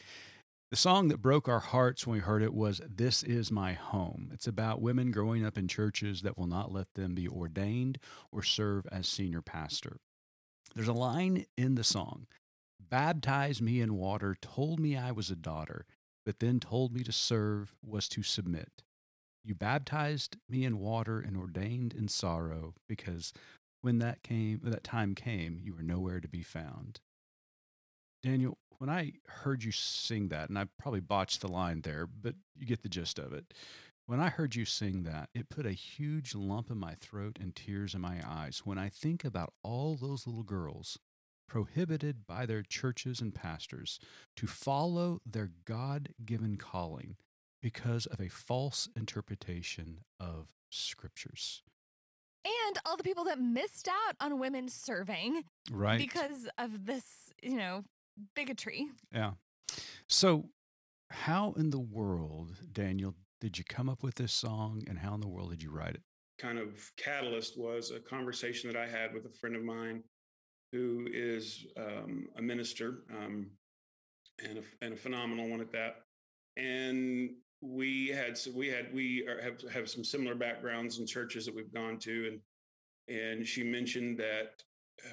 The 0.72 0.76
song 0.76 1.10
that 1.10 1.22
broke 1.22 1.48
our 1.48 1.60
hearts 1.60 2.08
when 2.08 2.16
we 2.16 2.20
heard 2.20 2.42
it 2.42 2.56
was 2.56 2.82
This 2.84 3.22
Is 3.22 3.52
My 3.52 3.74
Home. 3.74 4.32
It's 4.34 4.48
about 4.48 4.82
women 4.82 5.12
growing 5.12 5.46
up 5.46 5.56
in 5.56 5.68
churches 5.68 6.24
that 6.24 6.36
will 6.36 6.48
not 6.48 6.74
let 6.74 6.88
them 6.96 7.14
be 7.14 7.28
ordained 7.28 8.00
or 8.32 8.42
serve 8.42 8.88
as 8.92 9.08
senior 9.08 9.44
pastor. 9.44 9.98
There's 10.74 10.88
a 10.88 10.94
line 10.94 11.46
in 11.56 11.76
the 11.76 11.84
song 11.84 12.26
Baptized 12.90 13.62
me 13.62 13.82
in 13.82 13.96
water, 13.96 14.36
told 14.40 14.80
me 14.80 14.96
I 14.96 15.12
was 15.12 15.30
a 15.30 15.36
daughter, 15.36 15.86
but 16.28 16.40
then 16.40 16.60
told 16.60 16.94
me 16.94 17.04
to 17.04 17.12
serve 17.14 17.74
was 17.82 18.10
to 18.10 18.22
submit. 18.22 18.84
You 19.46 19.56
baptized 19.56 20.36
me 20.50 20.66
in 20.66 20.78
water 20.78 21.22
and 21.22 21.38
ordained 21.38 21.94
in 21.94 22.10
sorrow, 22.10 22.74
because 22.86 23.32
when 23.80 24.00
that 24.00 24.24
came, 24.24 24.60
that 24.66 24.84
time 24.84 25.16
came, 25.16 25.58
you 25.58 25.74
were 25.74 25.82
nowhere 25.82 26.20
to 26.20 26.28
be 26.28 26.44
found. 26.44 27.00
Daniel, 28.22 28.58
when 28.78 28.90
I 28.90 29.14
heard 29.26 29.64
you 29.64 29.72
sing 29.72 30.28
that, 30.28 30.50
and 30.50 30.60
I 30.60 30.66
probably 30.78 31.00
botched 31.00 31.40
the 31.40 31.48
line 31.48 31.80
there, 31.80 32.06
but 32.06 32.36
you 32.58 32.68
get 32.68 32.84
the 32.84 32.90
gist 32.90 33.20
of 33.20 33.32
it. 33.32 33.54
When 34.06 34.20
I 34.20 34.28
heard 34.28 34.54
you 34.54 34.66
sing 34.66 35.04
that, 35.04 35.30
it 35.34 35.48
put 35.48 35.66
a 35.66 35.72
huge 35.72 36.36
lump 36.36 36.70
in 36.70 36.78
my 36.78 36.96
throat 36.96 37.38
and 37.40 37.56
tears 37.56 37.96
in 37.96 38.02
my 38.02 38.20
eyes 38.28 38.64
when 38.66 38.78
I 38.78 38.90
think 38.90 39.24
about 39.24 39.54
all 39.64 39.96
those 39.96 40.28
little 40.28 40.44
girls 40.44 41.00
prohibited 41.48 42.28
by 42.28 42.46
their 42.46 42.62
churches 42.62 43.22
and 43.22 43.34
pastors 43.34 44.00
to 44.36 44.48
follow 44.48 45.20
their 45.26 45.52
God 45.66 46.10
given 46.26 46.58
calling 46.58 47.16
because 47.62 48.06
of 48.06 48.20
a 48.20 48.30
false 48.30 48.88
interpretation 48.96 50.00
of 50.20 50.50
scriptures. 50.70 51.64
And 52.46 52.78
all 52.86 52.96
the 52.96 53.04
people 53.04 53.26
that 53.26 53.40
missed 53.40 53.88
out 53.88 54.16
on 54.22 54.40
women 54.40 54.70
serving 54.70 55.44
Right. 55.72 55.98
because 55.98 56.48
of 56.58 56.86
this, 56.86 57.04
you 57.42 57.58
know, 57.58 57.84
bigotry. 58.36 58.88
Yeah. 59.14 59.34
So, 60.08 60.50
how 61.10 61.54
in 61.54 61.70
the 61.72 61.80
world, 61.80 62.56
Daniel, 62.72 63.16
did 63.42 63.58
you 63.58 63.64
come 63.64 63.90
up 63.90 64.04
with 64.04 64.16
this 64.16 64.34
song 64.34 64.84
and 64.88 65.00
how 65.00 65.14
in 65.14 65.22
the 65.22 65.28
world 65.28 65.50
did 65.52 65.64
you 65.64 65.72
write 65.72 65.96
it? 65.96 66.02
Kind 66.40 66.60
of 66.60 66.92
catalyst 66.98 67.58
was 67.58 67.92
a 67.92 68.00
conversation 68.00 68.72
that 68.72 68.80
I 68.80 68.88
had 68.88 69.14
with 69.14 69.26
a 69.26 69.30
friend 69.30 69.56
of 69.56 69.64
mine 69.64 70.04
who 70.72 71.08
is 71.12 71.66
um, 71.78 72.28
a 72.38 72.42
minister 72.42 73.00
um, 73.12 73.48
and, 74.48 74.60
a, 74.60 74.62
and 74.86 74.94
a 74.94 74.98
phenomenal 74.98 75.50
one 75.50 75.62
at 75.62 75.72
that. 75.72 76.02
And 76.58 77.32
we 77.62 78.08
had 78.10 78.38
so 78.38 78.52
we 78.54 78.68
had 78.68 78.94
we 78.94 79.28
are, 79.28 79.42
have 79.42 79.62
have 79.72 79.90
some 79.90 80.04
similar 80.04 80.36
backgrounds 80.36 81.00
in 81.00 81.08
churches 81.08 81.46
that 81.46 81.56
we've 81.56 81.74
gone 81.74 81.98
to, 82.00 82.28
and 83.08 83.18
and 83.18 83.48
she 83.48 83.64
mentioned 83.64 84.20
that 84.20 84.62